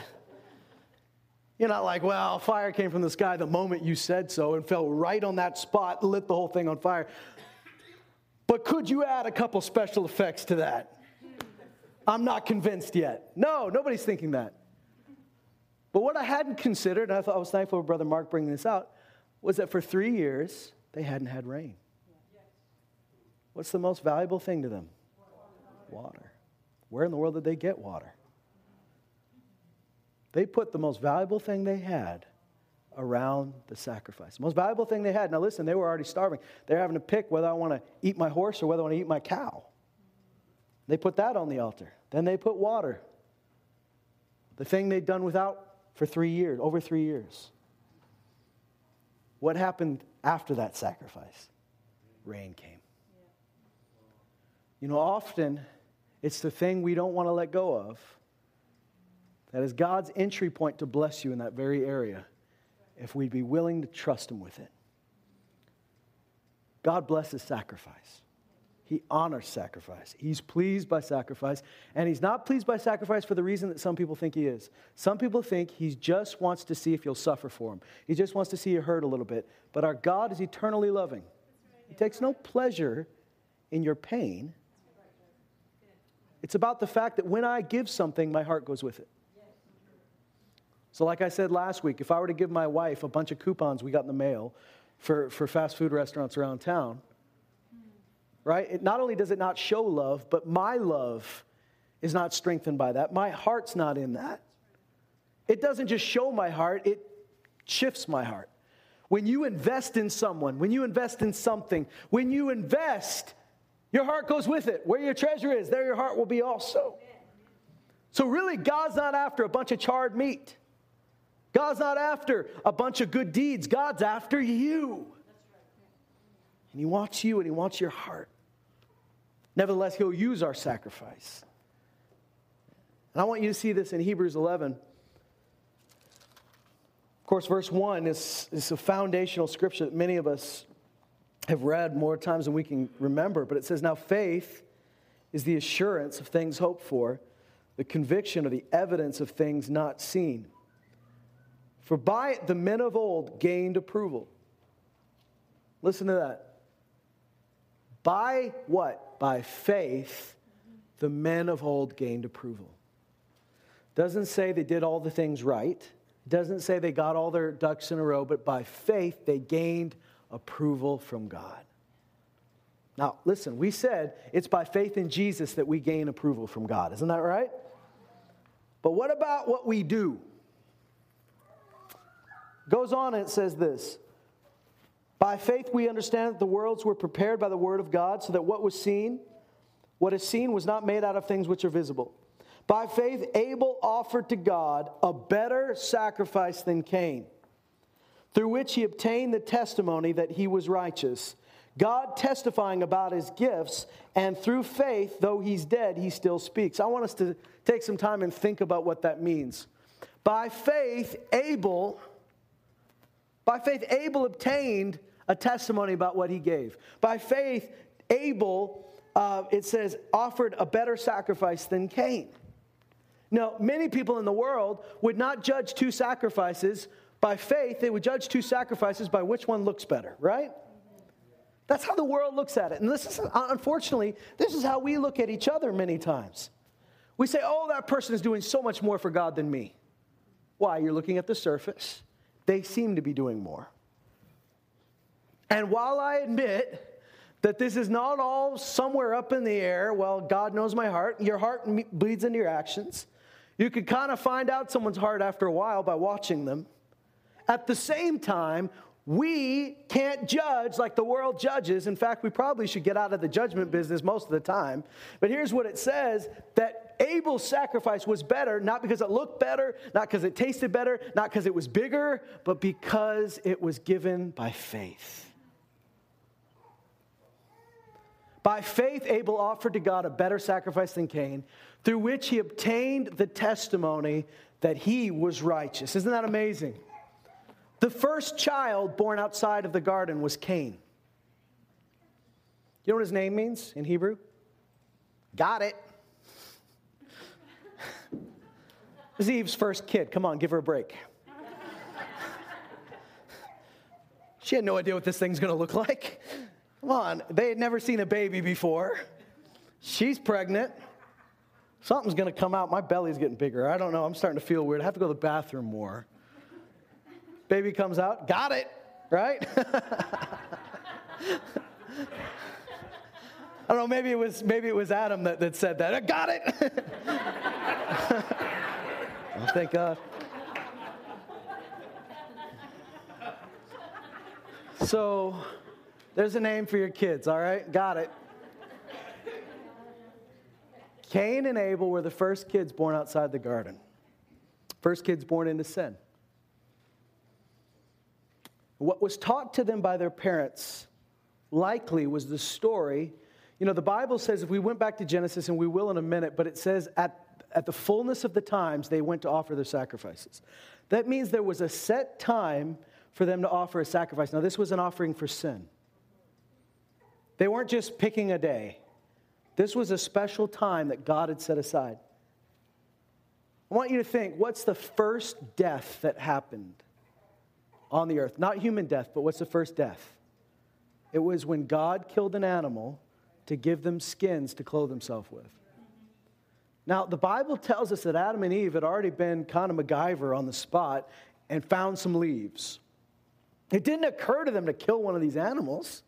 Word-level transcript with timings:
You're 1.57 1.69
not 1.69 1.83
like, 1.85 2.03
well, 2.03 2.39
fire 2.39 2.71
came 2.71 2.91
from 2.91 3.01
the 3.01 3.09
sky 3.09 3.37
the 3.37 3.47
moment 3.47 3.83
you 3.83 3.95
said 3.95 4.29
so 4.29 4.55
and 4.55 4.67
fell 4.67 4.89
right 4.89 5.23
on 5.23 5.37
that 5.37 5.57
spot, 5.57 6.03
lit 6.03 6.27
the 6.27 6.35
whole 6.35 6.47
thing 6.47 6.67
on 6.67 6.77
fire. 6.77 7.07
But 8.47 8.65
could 8.65 8.89
you 8.89 9.03
add 9.03 9.25
a 9.25 9.31
couple 9.31 9.61
special 9.61 10.05
effects 10.05 10.45
to 10.45 10.55
that? 10.55 10.95
I'm 12.07 12.23
not 12.23 12.45
convinced 12.45 12.95
yet. 12.95 13.31
No, 13.35 13.69
nobody's 13.69 14.03
thinking 14.03 14.31
that. 14.31 14.53
But 15.91 16.01
what 16.01 16.17
I 16.17 16.23
hadn't 16.23 16.57
considered, 16.57 17.09
and 17.09 17.17
I 17.17 17.21
thought 17.21 17.35
I 17.35 17.39
was 17.39 17.51
thankful 17.51 17.79
for 17.79 17.83
Brother 17.83 18.05
Mark 18.05 18.29
bringing 18.29 18.51
this 18.51 18.65
out, 18.65 18.89
was 19.41 19.57
that 19.57 19.69
for 19.69 19.81
three 19.81 20.11
years 20.11 20.73
they 20.91 21.03
hadn't 21.03 21.27
had 21.27 21.47
rain. 21.47 21.75
What's 23.53 23.71
the 23.71 23.79
most 23.79 24.03
valuable 24.03 24.39
thing 24.39 24.63
to 24.63 24.69
them? 24.69 24.89
Water. 25.89 26.33
Where 26.89 27.05
in 27.05 27.11
the 27.11 27.17
world 27.17 27.35
did 27.35 27.45
they 27.45 27.55
get 27.55 27.79
water? 27.79 28.13
They 30.33 30.45
put 30.45 30.73
the 30.73 30.77
most 30.77 31.01
valuable 31.01 31.39
thing 31.39 31.63
they 31.63 31.77
had 31.77 32.25
around 32.97 33.53
the 33.67 33.75
sacrifice. 33.77 34.35
The 34.35 34.43
most 34.43 34.55
valuable 34.55 34.85
thing 34.85 35.03
they 35.03 35.13
had. 35.13 35.31
Now, 35.31 35.39
listen, 35.39 35.65
they 35.65 35.75
were 35.75 35.87
already 35.87 36.03
starving. 36.03 36.39
They're 36.67 36.77
having 36.77 36.95
to 36.95 36.99
pick 36.99 37.31
whether 37.31 37.47
I 37.47 37.53
want 37.53 37.71
to 37.71 37.81
eat 38.01 38.17
my 38.17 38.27
horse 38.27 38.61
or 38.61 38.67
whether 38.67 38.81
I 38.81 38.83
want 38.83 38.95
to 38.95 38.99
eat 38.99 39.07
my 39.07 39.21
cow. 39.21 39.63
They 40.87 40.97
put 40.97 41.15
that 41.15 41.35
on 41.35 41.49
the 41.49 41.59
altar. 41.59 41.91
Then 42.11 42.25
they 42.25 42.37
put 42.37 42.57
water. 42.57 43.01
The 44.57 44.65
thing 44.65 44.89
they'd 44.89 45.05
done 45.05 45.23
without 45.23 45.65
for 45.95 46.05
three 46.05 46.29
years, 46.29 46.59
over 46.61 46.79
three 46.79 47.03
years. 47.03 47.51
What 49.39 49.55
happened 49.55 50.03
after 50.23 50.55
that 50.55 50.75
sacrifice? 50.75 51.49
Rain 52.25 52.53
came. 52.53 52.79
You 54.79 54.87
know, 54.87 54.99
often 54.99 55.59
it's 56.21 56.41
the 56.41 56.51
thing 56.51 56.81
we 56.81 56.95
don't 56.95 57.13
want 57.13 57.27
to 57.27 57.31
let 57.31 57.51
go 57.51 57.75
of 57.75 57.99
that 59.51 59.63
is 59.63 59.73
God's 59.73 60.11
entry 60.15 60.49
point 60.49 60.79
to 60.79 60.85
bless 60.85 61.23
you 61.23 61.31
in 61.31 61.39
that 61.39 61.53
very 61.53 61.85
area 61.85 62.25
if 62.97 63.15
we'd 63.15 63.31
be 63.31 63.43
willing 63.43 63.81
to 63.81 63.87
trust 63.87 64.31
Him 64.31 64.39
with 64.39 64.59
it. 64.59 64.69
God 66.83 67.07
blesses 67.07 67.41
sacrifice. 67.41 68.21
He 68.87 69.01
honors 69.09 69.47
sacrifice. 69.47 70.15
He's 70.19 70.41
pleased 70.41 70.87
by 70.87 70.99
sacrifice, 70.99 71.63
and 71.95 72.07
he's 72.07 72.21
not 72.21 72.45
pleased 72.45 72.67
by 72.67 72.77
sacrifice 72.77 73.25
for 73.25 73.33
the 73.33 73.41
reason 73.41 73.69
that 73.69 73.79
some 73.79 73.95
people 73.95 74.15
think 74.15 74.35
he 74.35 74.45
is. 74.45 74.69
Some 74.93 75.17
people 75.17 75.41
think 75.41 75.71
he 75.71 75.95
just 75.95 76.39
wants 76.39 76.63
to 76.65 76.75
see 76.75 76.93
if 76.93 77.03
you'll 77.03 77.15
suffer 77.15 77.49
for 77.49 77.73
him. 77.73 77.81
He 78.05 78.13
just 78.13 78.35
wants 78.35 78.51
to 78.51 78.57
see 78.57 78.71
you 78.71 78.81
hurt 78.81 79.03
a 79.03 79.07
little 79.07 79.25
bit. 79.25 79.49
But 79.73 79.83
our 79.83 79.95
God 79.95 80.31
is 80.31 80.39
eternally 80.39 80.91
loving. 80.91 81.23
He 81.87 81.95
takes 81.95 82.21
no 82.21 82.33
pleasure 82.33 83.07
in 83.71 83.81
your 83.81 83.95
pain. 83.95 84.53
It's 86.43 86.53
about 86.53 86.79
the 86.79 86.87
fact 86.87 87.15
that 87.15 87.25
when 87.25 87.43
I 87.43 87.61
give 87.61 87.89
something, 87.89 88.31
my 88.31 88.43
heart 88.43 88.65
goes 88.65 88.83
with 88.83 88.99
it. 88.99 89.07
So, 90.91 91.05
like 91.05 91.21
I 91.21 91.29
said 91.29 91.51
last 91.51 91.83
week, 91.83 92.01
if 92.01 92.11
I 92.11 92.19
were 92.19 92.27
to 92.27 92.33
give 92.33 92.51
my 92.51 92.67
wife 92.67 93.03
a 93.03 93.07
bunch 93.07 93.31
of 93.31 93.39
coupons 93.39 93.81
we 93.81 93.89
got 93.89 94.01
in 94.01 94.07
the 94.07 94.13
mail 94.13 94.53
for, 94.99 95.29
for 95.31 95.47
fast 95.47 95.75
food 95.75 95.91
restaurants 95.91 96.37
around 96.37 96.59
town, 96.59 97.01
right? 98.45 98.67
It, 98.71 98.81
not 98.81 99.01
only 99.01 99.15
does 99.15 99.31
it 99.31 99.39
not 99.39 99.57
show 99.57 99.83
love, 99.83 100.29
but 100.29 100.47
my 100.47 100.77
love 100.77 101.43
is 102.01 102.13
not 102.13 102.33
strengthened 102.33 102.77
by 102.77 102.93
that. 102.93 103.11
My 103.11 103.31
heart's 103.31 103.75
not 103.75 103.97
in 103.97 104.13
that. 104.13 104.41
It 105.49 105.61
doesn't 105.61 105.87
just 105.87 106.05
show 106.05 106.31
my 106.31 106.49
heart, 106.49 106.87
it 106.87 107.05
shifts 107.65 108.07
my 108.07 108.23
heart. 108.23 108.49
When 109.09 109.27
you 109.27 109.43
invest 109.43 109.97
in 109.97 110.09
someone, 110.09 110.57
when 110.57 110.71
you 110.71 110.83
invest 110.83 111.21
in 111.21 111.33
something, 111.33 111.85
when 112.09 112.31
you 112.31 112.49
invest, 112.49 113.33
your 113.91 114.05
heart 114.05 114.27
goes 114.27 114.47
with 114.47 114.67
it. 114.67 114.81
Where 114.85 115.01
your 115.01 115.13
treasure 115.13 115.51
is, 115.51 115.69
there 115.69 115.85
your 115.85 115.95
heart 115.95 116.17
will 116.17 116.25
be 116.25 116.41
also. 116.41 116.95
So, 118.11 118.25
really, 118.25 118.57
God's 118.57 118.95
not 118.95 119.13
after 119.13 119.43
a 119.43 119.49
bunch 119.49 119.71
of 119.71 119.79
charred 119.79 120.15
meat. 120.15 120.55
God's 121.53 121.79
not 121.79 121.97
after 121.97 122.47
a 122.65 122.71
bunch 122.71 123.01
of 123.01 123.11
good 123.11 123.31
deeds. 123.31 123.67
God's 123.67 124.01
after 124.01 124.41
you. 124.41 125.05
And 126.71 126.79
He 126.79 126.85
wants 126.85 127.23
you 127.23 127.39
and 127.39 127.45
He 127.45 127.51
wants 127.51 127.79
your 127.79 127.89
heart. 127.89 128.29
Nevertheless, 129.55 129.95
he'll 129.95 130.13
use 130.13 130.43
our 130.43 130.53
sacrifice. 130.53 131.43
And 133.13 133.21
I 133.21 133.23
want 133.23 133.41
you 133.41 133.47
to 133.47 133.53
see 133.53 133.71
this 133.71 133.93
in 133.93 134.01
Hebrews 134.01 134.35
11. 134.35 134.73
Of 134.73 134.79
course, 137.25 137.47
verse 137.47 137.71
1 137.71 138.07
is, 138.07 138.49
is 138.51 138.71
a 138.71 138.77
foundational 138.77 139.47
scripture 139.47 139.85
that 139.85 139.93
many 139.93 140.17
of 140.17 140.27
us 140.27 140.65
have 141.47 141.63
read 141.63 141.95
more 141.95 142.17
times 142.17 142.45
than 142.45 142.53
we 142.53 142.63
can 142.63 142.89
remember, 142.99 143.45
but 143.45 143.57
it 143.57 143.65
says, 143.65 143.81
Now 143.81 143.95
faith 143.95 144.63
is 145.31 145.43
the 145.43 145.55
assurance 145.55 146.19
of 146.19 146.27
things 146.27 146.57
hoped 146.57 146.83
for, 146.83 147.21
the 147.77 147.83
conviction 147.83 148.45
or 148.45 148.49
the 148.49 148.63
evidence 148.71 149.21
of 149.21 149.31
things 149.31 149.69
not 149.69 150.01
seen. 150.01 150.47
For 151.83 151.97
by 151.97 152.31
it 152.31 152.47
the 152.47 152.55
men 152.55 152.81
of 152.81 152.95
old 152.95 153.39
gained 153.39 153.77
approval. 153.77 154.27
Listen 155.81 156.07
to 156.07 156.13
that. 156.13 156.55
By 158.03 158.53
what? 158.67 159.14
By 159.25 159.41
faith, 159.41 160.35
the 160.99 161.09
men 161.09 161.49
of 161.49 161.63
old 161.63 161.97
gained 161.97 162.25
approval. 162.25 162.69
Doesn't 163.95 164.27
say 164.27 164.51
they 164.51 164.63
did 164.63 164.83
all 164.83 164.99
the 164.99 165.09
things 165.09 165.41
right. 165.41 165.81
Doesn't 166.27 166.59
say 166.59 166.77
they 166.77 166.91
got 166.91 167.15
all 167.15 167.31
their 167.31 167.51
ducks 167.51 167.91
in 167.91 167.97
a 167.97 168.03
row, 168.03 168.23
but 168.23 168.45
by 168.45 168.61
faith 168.61 169.25
they 169.25 169.39
gained 169.39 169.95
approval 170.29 170.99
from 170.99 171.27
God. 171.27 171.63
Now, 172.99 173.15
listen, 173.25 173.57
we 173.57 173.71
said 173.71 174.13
it's 174.31 174.47
by 174.47 174.63
faith 174.63 174.95
in 174.95 175.09
Jesus 175.09 175.53
that 175.53 175.67
we 175.67 175.79
gain 175.79 176.07
approval 176.07 176.45
from 176.45 176.67
God. 176.67 176.93
Isn't 176.93 177.07
that 177.07 177.23
right? 177.23 177.49
But 178.83 178.91
what 178.91 179.09
about 179.09 179.47
what 179.47 179.65
we 179.65 179.81
do? 179.81 180.19
Goes 182.69 182.93
on 182.93 183.15
and 183.15 183.23
it 183.23 183.29
says 183.31 183.55
this 183.55 183.97
By 185.19 185.37
faith 185.37 185.69
we 185.73 185.87
understand 185.87 186.33
that 186.33 186.39
the 186.39 186.45
worlds 186.45 186.83
were 186.83 186.95
prepared 186.95 187.39
by 187.39 187.49
the 187.49 187.57
word 187.57 187.79
of 187.79 187.91
God, 187.91 188.23
so 188.23 188.33
that 188.33 188.43
what 188.43 188.61
was 188.61 188.79
seen, 188.79 189.19
what 189.97 190.13
is 190.13 190.27
seen, 190.27 190.51
was 190.51 190.65
not 190.65 190.85
made 190.85 191.03
out 191.03 191.15
of 191.15 191.27
things 191.27 191.47
which 191.47 191.63
are 191.63 191.69
visible. 191.69 192.13
By 192.67 192.87
faith, 192.87 193.23
Abel 193.35 193.77
offered 193.81 194.29
to 194.29 194.35
God 194.35 194.89
a 195.03 195.13
better 195.13 195.75
sacrifice 195.75 196.63
than 196.63 196.83
Cain, 196.83 197.25
through 198.33 198.49
which 198.49 198.73
he 198.73 198.83
obtained 198.83 199.33
the 199.33 199.39
testimony 199.39 200.11
that 200.13 200.31
he 200.31 200.47
was 200.47 200.67
righteous. 200.67 201.35
God 201.77 202.17
testifying 202.17 202.83
about 202.83 203.11
his 203.11 203.31
gifts, 203.31 203.85
and 204.15 204.37
through 204.37 204.63
faith, 204.63 205.19
though 205.19 205.39
he's 205.39 205.65
dead, 205.65 205.97
he 205.97 206.09
still 206.09 206.39
speaks. 206.39 206.79
I 206.79 206.85
want 206.85 207.03
us 207.03 207.13
to 207.15 207.35
take 207.65 207.83
some 207.83 207.97
time 207.97 208.23
and 208.23 208.33
think 208.33 208.61
about 208.61 208.85
what 208.85 209.01
that 209.03 209.21
means. 209.21 209.67
By 210.23 210.49
faith, 210.49 211.15
Abel, 211.33 211.99
by 213.45 213.59
faith, 213.59 213.83
Abel 213.89 214.25
obtained 214.25 214.99
a 215.27 215.35
testimony 215.35 215.93
about 215.93 216.15
what 216.15 216.29
he 216.29 216.39
gave. 216.39 216.77
By 217.01 217.17
faith, 217.17 217.71
Abel, 218.09 218.93
uh, 219.15 219.43
it 219.51 219.65
says, 219.65 219.97
offered 220.13 220.55
a 220.57 220.65
better 220.65 220.97
sacrifice 220.97 221.65
than 221.65 221.87
Cain. 221.87 222.29
Now, 223.31 223.53
many 223.59 223.89
people 223.89 224.19
in 224.19 224.25
the 224.25 224.33
world 224.33 224.83
would 225.01 225.17
not 225.17 225.43
judge 225.43 225.73
two 225.73 225.91
sacrifices 225.91 226.87
by 227.21 227.37
faith, 227.37 227.79
they 227.79 227.89
would 227.89 228.03
judge 228.03 228.27
two 228.27 228.41
sacrifices 228.41 229.09
by 229.09 229.23
which 229.23 229.47
one 229.47 229.63
looks 229.63 229.83
better, 229.83 230.15
right? 230.19 230.51
That's 231.67 231.83
how 231.83 231.95
the 231.95 232.03
world 232.03 232.35
looks 232.35 232.57
at 232.57 232.71
it. 232.71 232.81
And 232.81 232.91
this 232.91 233.05
is, 233.07 233.19
unfortunately, 233.33 234.15
this 234.37 234.53
is 234.53 234.63
how 234.63 234.77
we 234.77 234.97
look 234.99 235.19
at 235.19 235.29
each 235.29 235.47
other 235.47 235.73
many 235.73 235.97
times. 235.97 236.51
We 237.17 237.25
say, 237.25 237.39
oh, 237.43 237.67
that 237.69 237.87
person 237.87 238.13
is 238.13 238.21
doing 238.21 238.41
so 238.41 238.61
much 238.61 238.83
more 238.83 238.99
for 238.99 239.09
God 239.09 239.35
than 239.35 239.49
me. 239.49 239.73
Why? 240.57 240.77
You're 240.77 240.93
looking 240.93 241.17
at 241.17 241.25
the 241.25 241.33
surface. 241.33 242.03
They 242.45 242.61
seem 242.61 242.95
to 242.95 243.01
be 243.01 243.13
doing 243.13 243.41
more. 243.41 243.69
And 245.49 245.69
while 245.69 245.99
I 245.99 246.17
admit 246.17 247.01
that 247.41 247.59
this 247.59 247.75
is 247.75 247.89
not 247.89 248.19
all 248.19 248.57
somewhere 248.57 249.13
up 249.13 249.31
in 249.31 249.43
the 249.43 249.51
air, 249.51 249.93
well, 249.93 250.21
God 250.21 250.53
knows 250.53 250.73
my 250.73 250.87
heart, 250.87 251.21
your 251.21 251.37
heart 251.37 251.63
bleeds 251.91 252.23
into 252.23 252.37
your 252.37 252.47
actions. 252.47 253.07
You 253.57 253.69
could 253.69 253.87
kind 253.87 254.11
of 254.11 254.19
find 254.19 254.49
out 254.49 254.71
someone's 254.71 254.97
heart 254.97 255.21
after 255.21 255.45
a 255.45 255.51
while 255.51 255.83
by 255.83 255.95
watching 255.95 256.45
them. 256.45 256.65
At 257.47 257.67
the 257.67 257.75
same 257.75 258.19
time, 258.19 258.69
we 259.05 259.77
can't 259.87 260.27
judge 260.27 260.79
like 260.79 260.95
the 260.95 261.03
world 261.03 261.39
judges. 261.39 261.85
In 261.85 261.95
fact, 261.95 262.23
we 262.23 262.31
probably 262.31 262.65
should 262.65 262.83
get 262.83 262.97
out 262.97 263.13
of 263.13 263.21
the 263.21 263.27
judgment 263.27 263.69
business 263.69 264.03
most 264.03 264.25
of 264.25 264.31
the 264.31 264.39
time. 264.39 264.83
But 265.19 265.29
here's 265.29 265.53
what 265.53 265.67
it 265.67 265.77
says 265.77 266.27
that 266.55 266.84
Abel's 266.99 267.47
sacrifice 267.47 268.05
was 268.07 268.23
better, 268.23 268.59
not 268.59 268.81
because 268.81 269.01
it 269.01 269.09
looked 269.09 269.39
better, 269.39 269.75
not 269.93 270.09
because 270.09 270.23
it 270.23 270.35
tasted 270.35 270.71
better, 270.71 270.99
not 271.15 271.29
because 271.29 271.45
it 271.45 271.53
was 271.53 271.67
bigger, 271.67 272.21
but 272.43 272.61
because 272.61 273.39
it 273.43 273.61
was 273.61 273.79
given 273.79 274.29
by 274.31 274.51
faith. 274.51 275.31
By 278.43 278.61
faith, 278.61 279.03
Abel 279.07 279.37
offered 279.37 279.73
to 279.73 279.79
God 279.79 280.05
a 280.05 280.09
better 280.09 280.37
sacrifice 280.37 280.93
than 280.93 281.07
Cain, 281.07 281.43
through 281.83 281.97
which 281.99 282.29
he 282.29 282.39
obtained 282.39 283.07
the 283.17 283.25
testimony 283.25 284.25
that 284.61 284.77
he 284.77 285.09
was 285.09 285.41
righteous. 285.41 285.95
Isn't 285.95 286.11
that 286.11 286.25
amazing? 286.25 286.77
The 287.79 287.89
first 287.89 288.37
child 288.37 288.97
born 288.97 289.19
outside 289.19 289.65
of 289.65 289.73
the 289.73 289.81
garden 289.81 290.21
was 290.21 290.37
Cain. 290.37 290.77
You 292.83 292.93
know 292.93 292.95
what 292.95 293.01
his 293.01 293.11
name 293.11 293.35
means 293.35 293.73
in 293.75 293.83
Hebrew? 293.83 294.17
Got 295.35 295.61
it. 295.63 295.75
This 299.17 299.27
is 299.27 299.31
Eve's 299.31 299.55
first 299.55 299.87
kid. 299.87 300.11
Come 300.11 300.25
on, 300.25 300.37
give 300.37 300.51
her 300.51 300.57
a 300.57 300.63
break. 300.63 300.95
she 304.43 304.55
had 304.55 304.65
no 304.65 304.77
idea 304.77 304.93
what 304.93 305.03
this 305.03 305.17
thing's 305.17 305.39
gonna 305.39 305.55
look 305.55 305.73
like. 305.73 306.21
Come 306.81 306.91
on, 306.91 307.23
they 307.29 307.49
had 307.49 307.57
never 307.57 307.79
seen 307.79 307.99
a 307.99 308.05
baby 308.05 308.41
before. 308.41 308.99
She's 309.79 310.19
pregnant. 310.19 310.71
Something's 311.81 312.15
gonna 312.15 312.31
come 312.31 312.53
out. 312.53 312.69
My 312.69 312.81
belly's 312.81 313.17
getting 313.17 313.35
bigger. 313.35 313.69
I 313.69 313.77
don't 313.77 313.91
know. 313.91 314.03
I'm 314.03 314.15
starting 314.15 314.39
to 314.39 314.45
feel 314.45 314.63
weird. 314.63 314.81
I 314.81 314.83
have 314.83 314.95
to 314.95 314.99
go 314.99 315.07
to 315.07 315.13
the 315.13 315.19
bathroom 315.19 315.65
more. 315.65 316.05
Baby 317.47 317.71
comes 317.71 317.99
out, 317.99 318.27
got 318.27 318.51
it, 318.51 318.71
right? 319.11 319.47
I 323.67 323.73
don't 323.73 323.77
know, 323.77 323.87
maybe 323.87 324.11
it 324.11 324.17
was 324.17 324.43
maybe 324.43 324.67
it 324.67 324.75
was 324.75 324.91
Adam 324.91 325.23
that, 325.23 325.39
that 325.39 325.55
said 325.55 325.79
that. 325.79 325.93
I 325.95 325.99
got 325.99 326.29
it. 326.29 326.85
thank 329.55 329.71
God. 329.71 329.97
So 334.81 335.33
there's 336.13 336.35
a 336.35 336.41
name 336.41 336.65
for 336.65 336.77
your 336.77 336.89
kids, 336.89 337.25
all 337.25 337.39
right? 337.39 337.71
Got 337.71 337.95
it. 337.95 338.11
Cain 341.09 341.45
and 341.45 341.57
Abel 341.57 341.89
were 341.89 342.01
the 342.01 342.11
first 342.11 342.49
kids 342.49 342.73
born 342.73 342.95
outside 342.95 343.31
the 343.31 343.39
garden. 343.39 343.77
First 344.81 345.05
kids 345.05 345.23
born 345.23 345.47
into 345.47 345.63
sin. 345.63 345.95
What 348.77 349.01
was 349.01 349.15
taught 349.15 349.53
to 349.53 349.63
them 349.63 349.79
by 349.79 349.95
their 349.95 350.09
parents 350.09 350.85
likely 351.49 352.07
was 352.07 352.27
the 352.27 352.37
story. 352.37 353.13
You 353.59 353.65
know, 353.65 353.73
the 353.73 353.81
Bible 353.81 354.19
says, 354.19 354.43
if 354.43 354.49
we 354.49 354.59
went 354.59 354.79
back 354.79 354.97
to 354.97 355.05
Genesis, 355.05 355.47
and 355.47 355.57
we 355.57 355.65
will 355.65 355.89
in 355.91 355.95
a 355.95 356.01
minute, 356.01 356.35
but 356.35 356.45
it 356.45 356.57
says 356.57 356.89
at, 356.97 357.24
at 357.55 357.65
the 357.65 357.73
fullness 357.73 358.23
of 358.23 358.33
the 358.33 358.41
times, 358.41 358.89
they 358.89 359.01
went 359.01 359.23
to 359.23 359.29
offer 359.29 359.55
their 359.55 359.65
sacrifices. 359.65 360.41
That 360.89 361.07
means 361.07 361.29
there 361.29 361.41
was 361.41 361.61
a 361.61 361.69
set 361.69 362.19
time 362.19 362.77
for 363.13 363.25
them 363.25 363.41
to 363.41 363.49
offer 363.49 363.79
a 363.79 363.85
sacrifice. 363.85 364.33
Now, 364.33 364.41
this 364.41 364.57
was 364.57 364.71
an 364.71 364.79
offering 364.79 365.13
for 365.13 365.27
sin. 365.27 365.67
They 367.37 367.47
weren't 367.47 367.69
just 367.69 367.97
picking 367.97 368.31
a 368.31 368.37
day, 368.37 368.79
this 369.55 369.75
was 369.75 369.89
a 369.89 369.97
special 369.97 370.47
time 370.47 370.89
that 370.89 371.05
God 371.05 371.29
had 371.29 371.41
set 371.41 371.57
aside. 371.57 371.97
I 373.71 373.75
want 373.75 373.89
you 373.89 373.97
to 373.97 374.03
think 374.03 374.35
what's 374.37 374.63
the 374.65 374.75
first 374.75 375.55
death 375.55 375.99
that 376.01 376.19
happened? 376.19 376.75
on 377.95 378.07
the 378.07 378.19
earth. 378.19 378.37
Not 378.37 378.57
human 378.57 378.87
death, 378.87 379.11
but 379.13 379.21
what's 379.21 379.39
the 379.39 379.45
first 379.45 379.75
death? 379.75 380.13
It 381.13 381.19
was 381.19 381.45
when 381.45 381.65
God 381.65 382.07
killed 382.07 382.35
an 382.35 382.43
animal 382.43 382.99
to 383.45 383.55
give 383.55 383.83
them 383.83 383.99
skins 383.99 384.53
to 384.55 384.63
clothe 384.63 384.89
themselves 384.89 385.31
with. 385.31 385.49
Now, 386.87 387.05
the 387.05 387.17
Bible 387.17 387.57
tells 387.57 387.91
us 387.91 388.03
that 388.03 388.15
Adam 388.15 388.43
and 388.43 388.53
Eve 388.53 388.73
had 388.73 388.83
already 388.83 389.09
been 389.09 389.45
kind 389.45 389.71
of 389.71 389.77
MacGyver 389.77 390.37
on 390.37 390.45
the 390.45 390.53
spot 390.53 391.09
and 391.49 391.65
found 391.65 391.97
some 391.97 392.15
leaves. 392.15 392.79
It 393.71 393.83
didn't 393.83 394.05
occur 394.05 394.45
to 394.45 394.51
them 394.51 394.67
to 394.67 394.73
kill 394.73 395.01
one 395.01 395.15
of 395.15 395.21
these 395.21 395.37
animals. 395.37 396.03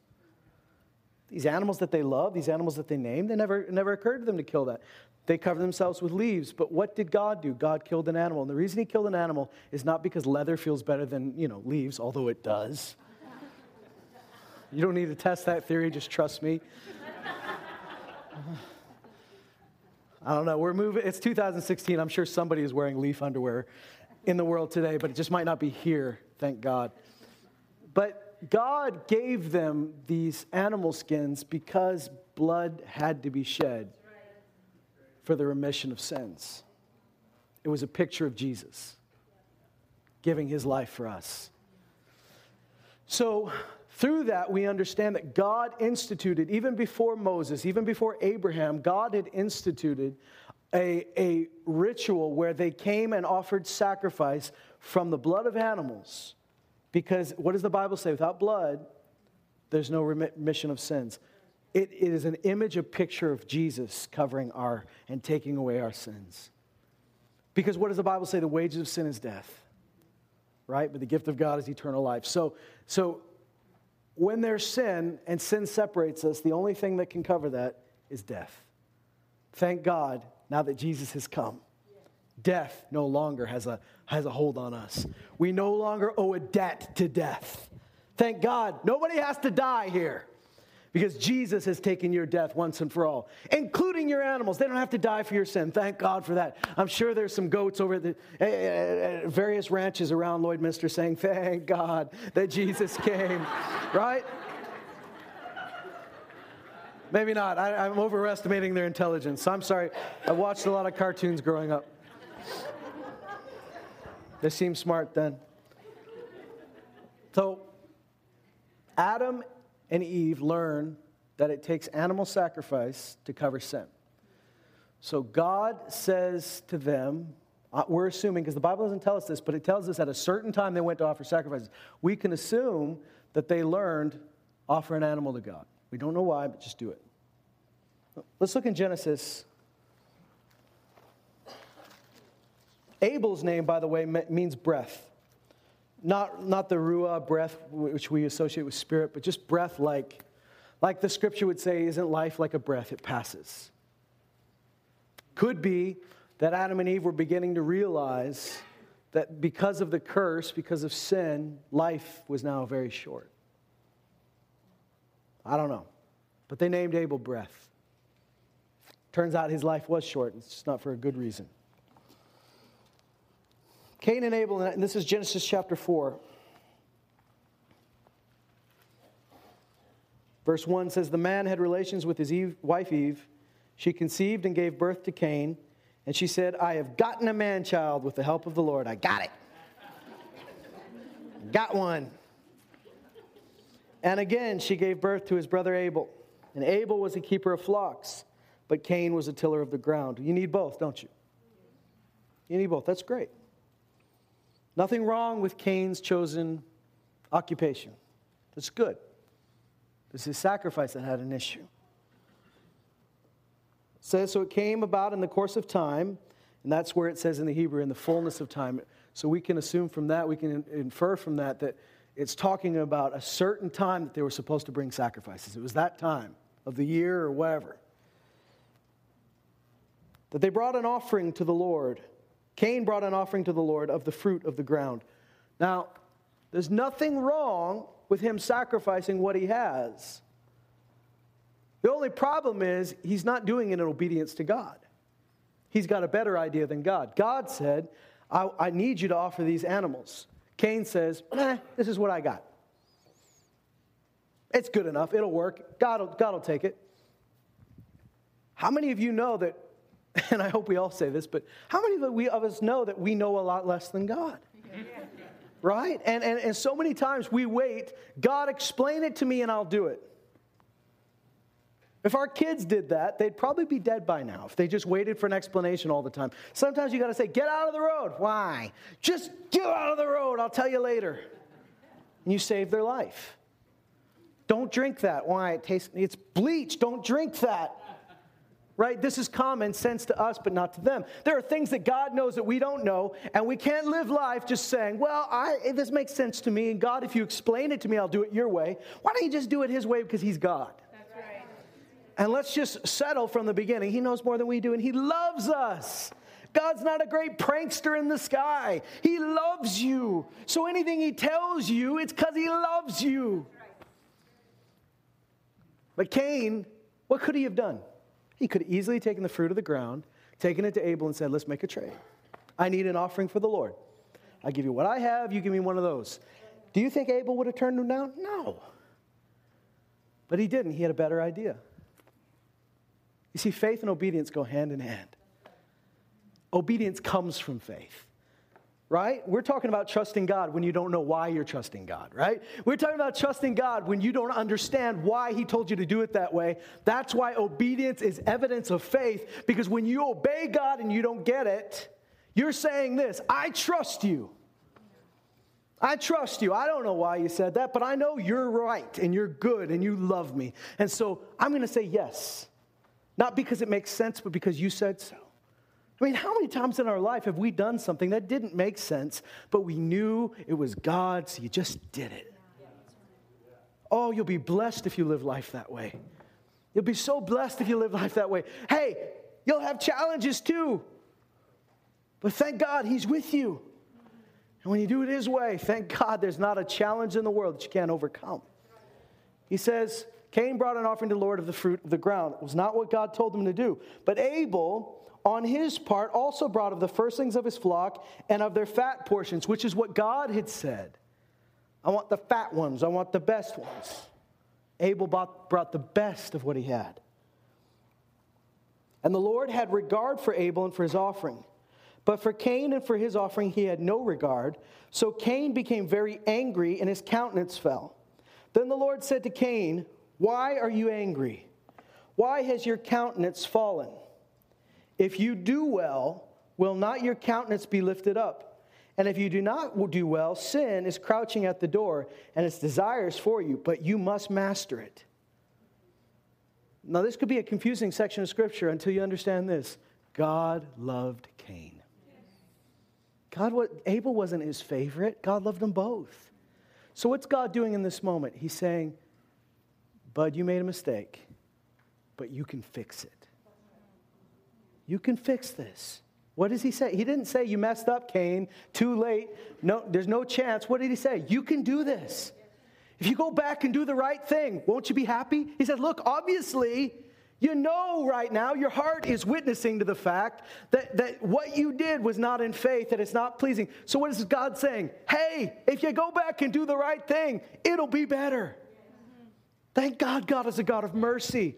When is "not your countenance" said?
426.76-427.66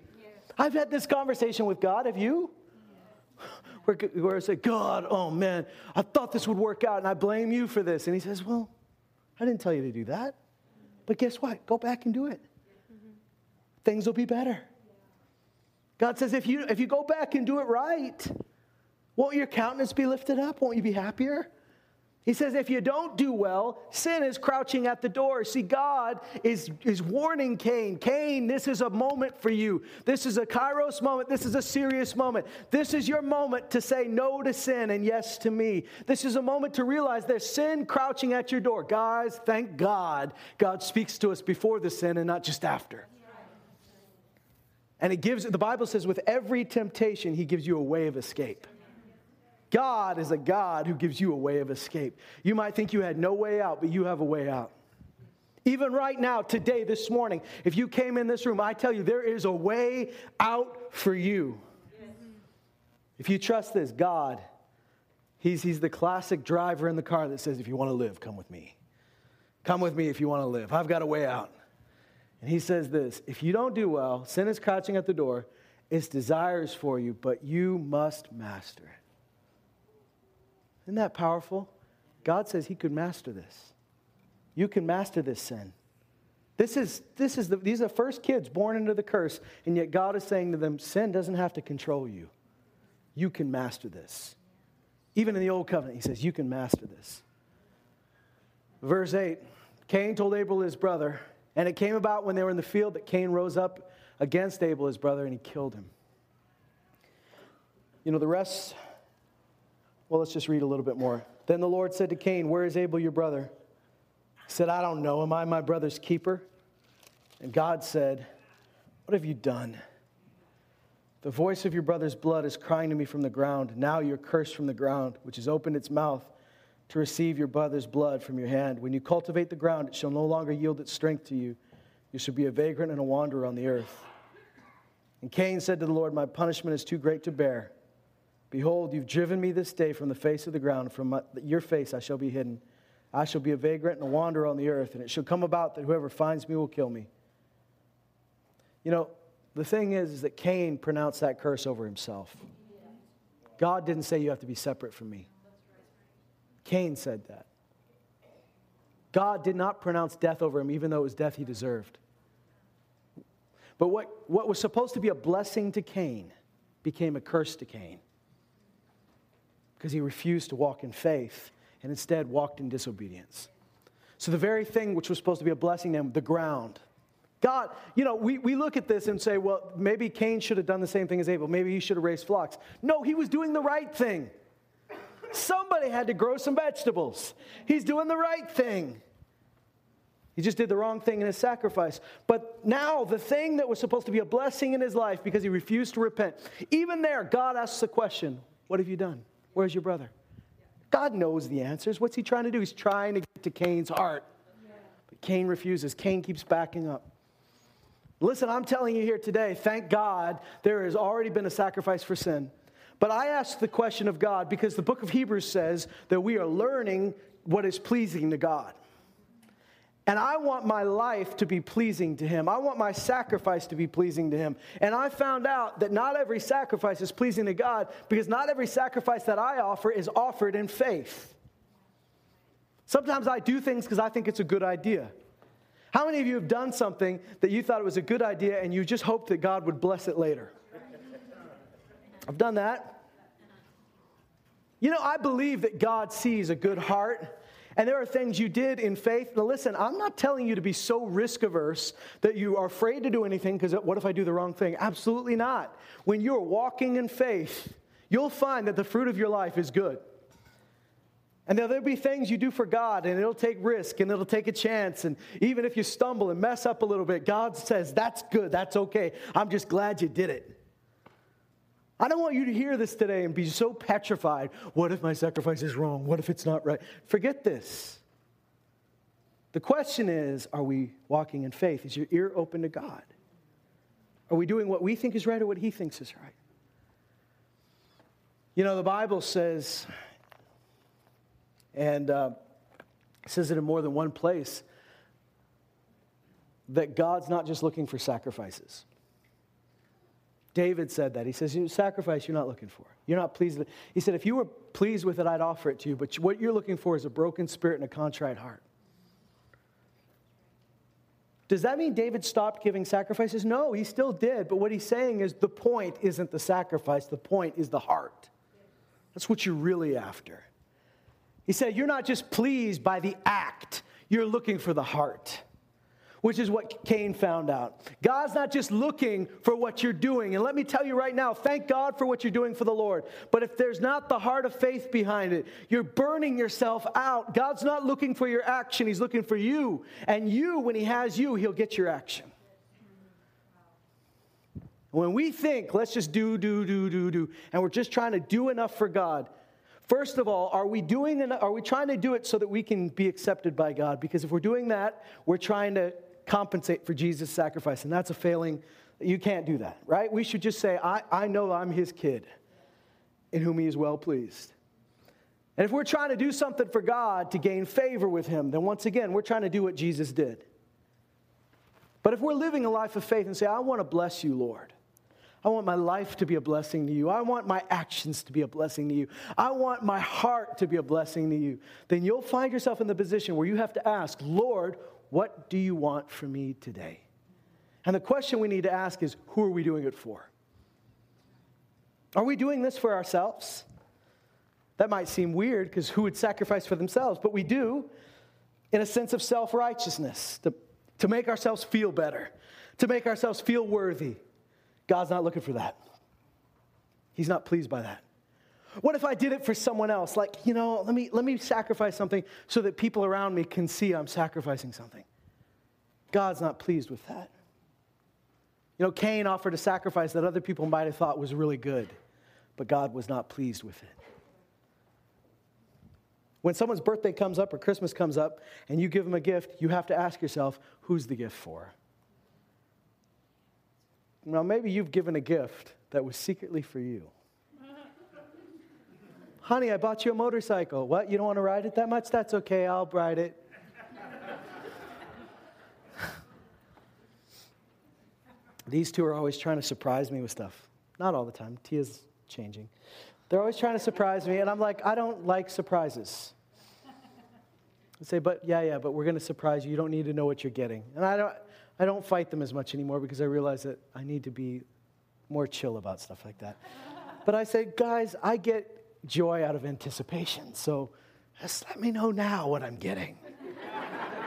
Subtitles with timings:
[0.58, 2.06] I've had this conversation with God.
[2.06, 2.52] Have you?
[3.90, 7.16] Where, where I say, God, oh man, I thought this would work out and I
[7.16, 8.06] blame you for this.
[8.06, 8.70] And he says, Well,
[9.40, 10.36] I didn't tell you to do that.
[11.06, 11.66] But guess what?
[11.66, 12.40] Go back and do it.
[12.94, 13.10] Mm-hmm.
[13.84, 14.60] Things will be better.
[15.98, 18.26] God says, if you, if you go back and do it right,
[19.16, 20.62] won't your countenance be lifted up?
[20.62, 21.50] Won't you be happier?
[22.30, 25.44] He says, if you don't do well, sin is crouching at the door.
[25.44, 29.82] See, God is, is warning Cain Cain, this is a moment for you.
[30.06, 31.28] This is a kairos moment.
[31.28, 32.46] This is a serious moment.
[32.70, 35.86] This is your moment to say no to sin and yes to me.
[36.06, 38.84] This is a moment to realize there's sin crouching at your door.
[38.84, 43.08] Guys, thank God God speaks to us before the sin and not just after.
[45.02, 48.18] And it gives, the Bible says, with every temptation, He gives you a way of
[48.18, 48.68] escape.
[49.72, 52.18] God is a God who gives you a way of escape.
[52.44, 54.72] You might think you had no way out, but you have a way out.
[55.66, 59.04] Even right now, today, this morning, if you came in this room, I tell you,
[59.04, 61.60] there is a way out for you.
[63.20, 64.42] If you trust this, God,
[65.38, 68.20] he's, he's the classic driver in the car that says, if you want to live,
[68.20, 68.76] come with me.
[69.64, 70.72] Come with me if you want to live.
[70.72, 71.54] I've got a way out.
[72.42, 75.48] And he says this if you don't do well, sin is crouching at the door,
[75.90, 78.99] its desires for you, but you must master it.
[80.90, 81.70] Isn't that powerful?
[82.24, 83.74] God says He could master this.
[84.56, 85.72] You can master this sin.
[86.58, 89.78] This is, this is the, these are the first kids born into the curse, and
[89.78, 92.28] yet God is saying to them, sin doesn't have to control you.
[93.14, 94.36] You can master this.
[95.14, 97.22] Even in the Old Covenant, He says, You can master this.
[98.82, 99.38] Verse 8
[99.88, 101.20] Cain told Abel his brother,
[101.56, 104.64] and it came about when they were in the field that Cain rose up against
[104.64, 105.86] Abel his brother, and he killed him.
[108.04, 108.74] You know, the rest
[110.10, 111.24] well, let's just read a little bit more.
[111.46, 113.50] Then the Lord said to Cain, Where is Abel your brother?
[114.48, 115.22] He said, I don't know.
[115.22, 116.44] Am I my brother's keeper?
[117.40, 118.26] And God said,
[119.06, 119.80] What have you done?
[121.22, 123.74] The voice of your brother's blood is crying to me from the ground.
[123.76, 126.24] Now you're cursed from the ground, which has opened its mouth
[126.90, 128.80] to receive your brother's blood from your hand.
[128.80, 131.56] When you cultivate the ground, it shall no longer yield its strength to you.
[132.12, 134.04] You shall be a vagrant and a wanderer on the earth.
[135.22, 137.72] And Cain said to the Lord, My punishment is too great to bear.
[138.50, 141.62] Behold, you've driven me this day from the face of the ground, from my, your
[141.62, 142.62] face I shall be hidden.
[143.14, 145.44] I shall be a vagrant and a wanderer on the earth, and it shall come
[145.44, 147.08] about that whoever finds me will kill me.
[148.84, 149.10] You know,
[149.56, 152.36] the thing is, is that Cain pronounced that curse over himself.
[153.60, 155.28] God didn't say you have to be separate from me.
[156.64, 157.46] Cain said that.
[159.12, 161.98] God did not pronounce death over him, even though it was death he deserved.
[163.80, 166.32] But what, what was supposed to be a blessing to Cain
[166.84, 168.00] became a curse to Cain
[169.80, 173.48] because he refused to walk in faith and instead walked in disobedience.
[174.18, 176.80] So, the very thing which was supposed to be a blessing to him, the ground,
[177.40, 180.66] God, you know, we, we look at this and say, well, maybe Cain should have
[180.66, 181.48] done the same thing as Abel.
[181.48, 182.58] Maybe he should have raised flocks.
[182.82, 184.30] No, he was doing the right thing.
[185.32, 187.34] Somebody had to grow some vegetables.
[187.66, 189.02] He's doing the right thing.
[190.36, 192.02] He just did the wrong thing in his sacrifice.
[192.28, 195.44] But now, the thing that was supposed to be a blessing in his life because
[195.44, 196.36] he refused to repent,
[196.72, 199.24] even there, God asks the question What have you done?
[199.54, 200.10] Where's your brother?
[200.92, 202.00] God knows the answers.
[202.00, 202.60] What's he trying to do?
[202.60, 204.24] He's trying to get to Cain's heart.
[205.10, 205.94] But Cain refuses.
[205.94, 207.06] Cain keeps backing up.
[208.22, 212.16] Listen, I'm telling you here today, thank God there has already been a sacrifice for
[212.16, 212.52] sin.
[213.00, 216.38] But I ask the question of God because the book of Hebrews says that we
[216.38, 217.14] are learning
[217.46, 218.74] what is pleasing to God.
[220.10, 222.50] And I want my life to be pleasing to Him.
[222.50, 224.56] I want my sacrifice to be pleasing to Him.
[224.82, 228.66] And I found out that not every sacrifice is pleasing to God because not every
[228.66, 231.36] sacrifice that I offer is offered in faith.
[232.88, 235.12] Sometimes I do things because I think it's a good idea.
[235.94, 238.64] How many of you have done something that you thought it was a good idea
[238.64, 240.52] and you just hoped that God would bless it later?
[242.28, 243.04] I've done that.
[244.80, 247.39] You know, I believe that God sees a good heart.
[247.80, 249.38] And there are things you did in faith.
[249.38, 253.04] Now, listen, I'm not telling you to be so risk averse that you are afraid
[253.04, 254.76] to do anything because what if I do the wrong thing?
[254.78, 255.74] Absolutely not.
[256.04, 257.72] When you're walking in faith,
[258.10, 259.98] you'll find that the fruit of your life is good.
[261.48, 264.48] And there'll be things you do for God, and it'll take risk and it'll take
[264.48, 265.06] a chance.
[265.06, 268.52] And even if you stumble and mess up a little bit, God says, That's good,
[268.52, 269.14] that's okay.
[269.34, 270.59] I'm just glad you did it.
[272.00, 274.52] I don't want you to hear this today and be so petrified.
[274.74, 276.06] What if my sacrifice is wrong?
[276.06, 276.80] What if it's not right?
[277.08, 278.00] Forget this.
[279.52, 281.86] The question is are we walking in faith?
[281.86, 283.04] Is your ear open to God?
[284.32, 286.34] Are we doing what we think is right or what He thinks is right?
[288.56, 289.86] You know, the Bible says,
[291.74, 292.32] and uh,
[293.28, 294.64] says it in more than one place,
[296.70, 298.86] that God's not just looking for sacrifices.
[300.60, 301.26] David said that.
[301.26, 302.84] He says, You sacrifice you're not looking for.
[303.06, 303.74] You're not pleased with it.
[303.94, 305.96] He said, If you were pleased with it, I'd offer it to you.
[305.96, 308.62] But what you're looking for is a broken spirit and a contrite heart.
[311.48, 313.46] Does that mean David stopped giving sacrifices?
[313.46, 314.50] No, he still did.
[314.50, 318.30] But what he's saying is the point isn't the sacrifice, the point is the heart.
[319.14, 320.44] That's what you're really after.
[321.48, 325.42] He said, You're not just pleased by the act, you're looking for the heart
[326.22, 327.82] which is what Cain found out.
[328.02, 330.36] God's not just looking for what you're doing.
[330.36, 332.74] And let me tell you right now, thank God for what you're doing for the
[332.74, 333.06] Lord.
[333.32, 337.34] But if there's not the heart of faith behind it, you're burning yourself out.
[337.34, 339.86] God's not looking for your action, He's looking for you.
[340.08, 342.26] And you, when He has you, He'll get your action.
[344.92, 348.20] When we think, let's just do, do, do, do, do, and we're just trying to
[348.20, 349.30] do enough for God,
[349.90, 352.62] First of all, are we doing are we trying to do it so that we
[352.62, 354.00] can be accepted by God?
[354.00, 355.92] Because if we're doing that, we're trying to
[356.30, 357.84] compensate for Jesus' sacrifice.
[357.84, 358.64] And that's a failing.
[359.02, 360.12] You can't do that, right?
[360.12, 362.28] We should just say, I, I know I'm his kid
[363.32, 364.54] in whom he is well pleased.
[365.58, 368.62] And if we're trying to do something for God to gain favor with him, then
[368.62, 370.46] once again, we're trying to do what Jesus did.
[372.02, 374.36] But if we're living a life of faith and say, I want to bless you,
[374.36, 374.72] Lord.
[375.44, 377.10] I want my life to be a blessing to you.
[377.10, 379.08] I want my actions to be a blessing to you.
[379.38, 381.60] I want my heart to be a blessing to you.
[381.88, 384.78] Then you'll find yourself in the position where you have to ask, Lord,
[385.10, 387.02] what do you want from me today?
[387.86, 390.30] And the question we need to ask is who are we doing it for?
[392.16, 393.64] Are we doing this for ourselves?
[394.78, 397.20] That might seem weird because who would sacrifice for themselves?
[397.22, 397.90] But we do
[398.72, 400.54] in a sense of self righteousness, to,
[401.00, 402.32] to make ourselves feel better,
[402.78, 404.16] to make ourselves feel worthy.
[404.88, 405.78] God's not looking for that.
[407.14, 408.04] He's not pleased by that.
[408.82, 410.16] What if I did it for someone else?
[410.16, 413.68] Like, you know, let me, let me sacrifice something so that people around me can
[413.68, 415.04] see I'm sacrificing something.
[416.12, 417.30] God's not pleased with that.
[418.78, 421.90] You know, Cain offered a sacrifice that other people might have thought was really good,
[422.56, 423.90] but God was not pleased with it.
[426.42, 428.40] When someone's birthday comes up or Christmas comes up
[428.70, 431.74] and you give them a gift, you have to ask yourself, who's the gift for?
[434.26, 437.10] Now, maybe you've given a gift that was secretly for you.
[439.50, 440.88] Honey, I bought you a motorcycle.
[440.88, 441.10] What?
[441.10, 442.12] You don't want to ride it that much?
[442.12, 443.36] That's okay, I'll ride it.
[448.68, 450.70] These two are always trying to surprise me with stuff.
[451.00, 451.58] Not all the time.
[451.64, 452.70] Tia's changing.
[453.28, 456.36] They're always trying to surprise me, and I'm like, I don't like surprises.
[456.88, 459.72] I say, but yeah, yeah, but we're going to surprise you.
[459.72, 460.84] You don't need to know what you're getting.
[460.96, 461.34] And I don't,
[461.80, 464.62] I don't fight them as much anymore because I realize that I need to be
[465.28, 466.56] more chill about stuff like that.
[467.26, 468.76] but I say, guys, I get
[469.06, 470.54] joy out of anticipation.
[470.54, 470.92] So
[471.42, 473.18] just let me know now what I'm getting.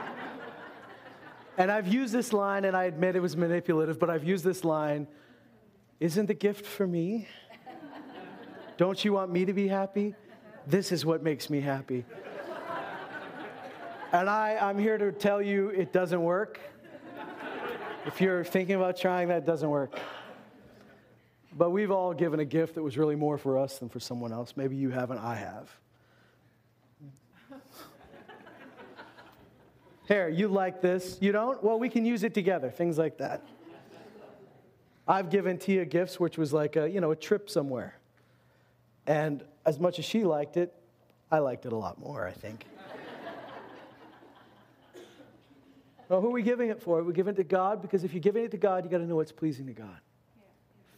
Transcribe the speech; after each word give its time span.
and 1.57 1.71
I've 1.71 1.87
used 1.87 2.13
this 2.13 2.33
line, 2.33 2.65
and 2.65 2.75
I 2.75 2.85
admit 2.85 3.15
it 3.15 3.21
was 3.21 3.37
manipulative, 3.37 3.99
but 3.99 4.09
I've 4.09 4.23
used 4.23 4.43
this 4.43 4.63
line 4.63 5.07
Isn't 5.99 6.25
the 6.25 6.33
gift 6.33 6.65
for 6.65 6.87
me? 6.87 7.27
Don't 8.77 9.05
you 9.05 9.13
want 9.13 9.31
me 9.31 9.45
to 9.45 9.53
be 9.53 9.67
happy? 9.67 10.15
This 10.65 10.91
is 10.91 11.05
what 11.05 11.21
makes 11.21 11.49
me 11.49 11.61
happy. 11.61 12.05
And 14.11 14.29
I, 14.29 14.57
I'm 14.57 14.77
here 14.77 14.97
to 14.97 15.11
tell 15.11 15.41
you 15.41 15.69
it 15.69 15.91
doesn't 15.91 16.21
work. 16.21 16.59
If 18.05 18.21
you're 18.21 18.43
thinking 18.43 18.75
about 18.75 18.97
trying 18.97 19.29
that, 19.29 19.45
doesn't 19.45 19.69
work. 19.69 19.99
But 21.55 21.69
we've 21.69 21.91
all 21.91 22.13
given 22.13 22.39
a 22.39 22.45
gift 22.45 22.75
that 22.75 22.83
was 22.83 22.97
really 22.97 23.15
more 23.15 23.37
for 23.37 23.59
us 23.59 23.77
than 23.77 23.89
for 23.89 23.99
someone 23.99 24.31
else. 24.31 24.53
Maybe 24.55 24.75
you 24.75 24.89
haven't, 24.89 25.19
I 25.19 25.35
have. 25.35 25.69
Here, 30.07 30.29
you 30.29 30.47
like 30.47 30.81
this. 30.81 31.17
You 31.21 31.31
don't? 31.31 31.63
Well, 31.63 31.77
we 31.79 31.89
can 31.89 32.05
use 32.05 32.23
it 32.23 32.33
together. 32.33 32.71
Things 32.71 32.97
like 32.97 33.19
that. 33.19 33.43
I've 35.07 35.29
given 35.29 35.57
Tia 35.57 35.85
gifts, 35.85 36.19
which 36.19 36.37
was 36.37 36.53
like 36.53 36.75
a, 36.75 36.89
you 36.89 37.01
know, 37.01 37.11
a 37.11 37.15
trip 37.15 37.49
somewhere. 37.49 37.99
And 39.05 39.43
as 39.65 39.79
much 39.79 39.99
as 39.99 40.05
she 40.05 40.23
liked 40.23 40.57
it, 40.57 40.73
I 41.29 41.39
liked 41.39 41.65
it 41.65 41.73
a 41.73 41.77
lot 41.77 41.99
more, 41.99 42.25
I 42.25 42.31
think. 42.31 42.65
well, 46.09 46.21
who 46.21 46.27
are 46.27 46.31
we 46.31 46.41
giving 46.41 46.69
it 46.69 46.81
for? 46.81 47.03
We're 47.03 47.11
giving 47.11 47.33
it 47.33 47.37
to 47.37 47.43
God 47.43 47.81
because 47.81 48.03
if 48.03 48.13
you're 48.13 48.21
giving 48.21 48.45
it 48.45 48.51
to 48.51 48.57
God, 48.57 48.85
you 48.85 48.89
got 48.89 48.99
to 48.99 49.05
know 49.05 49.17
what's 49.17 49.31
pleasing 49.33 49.67
to 49.67 49.73
God. 49.73 49.89
Yeah. 49.89 50.43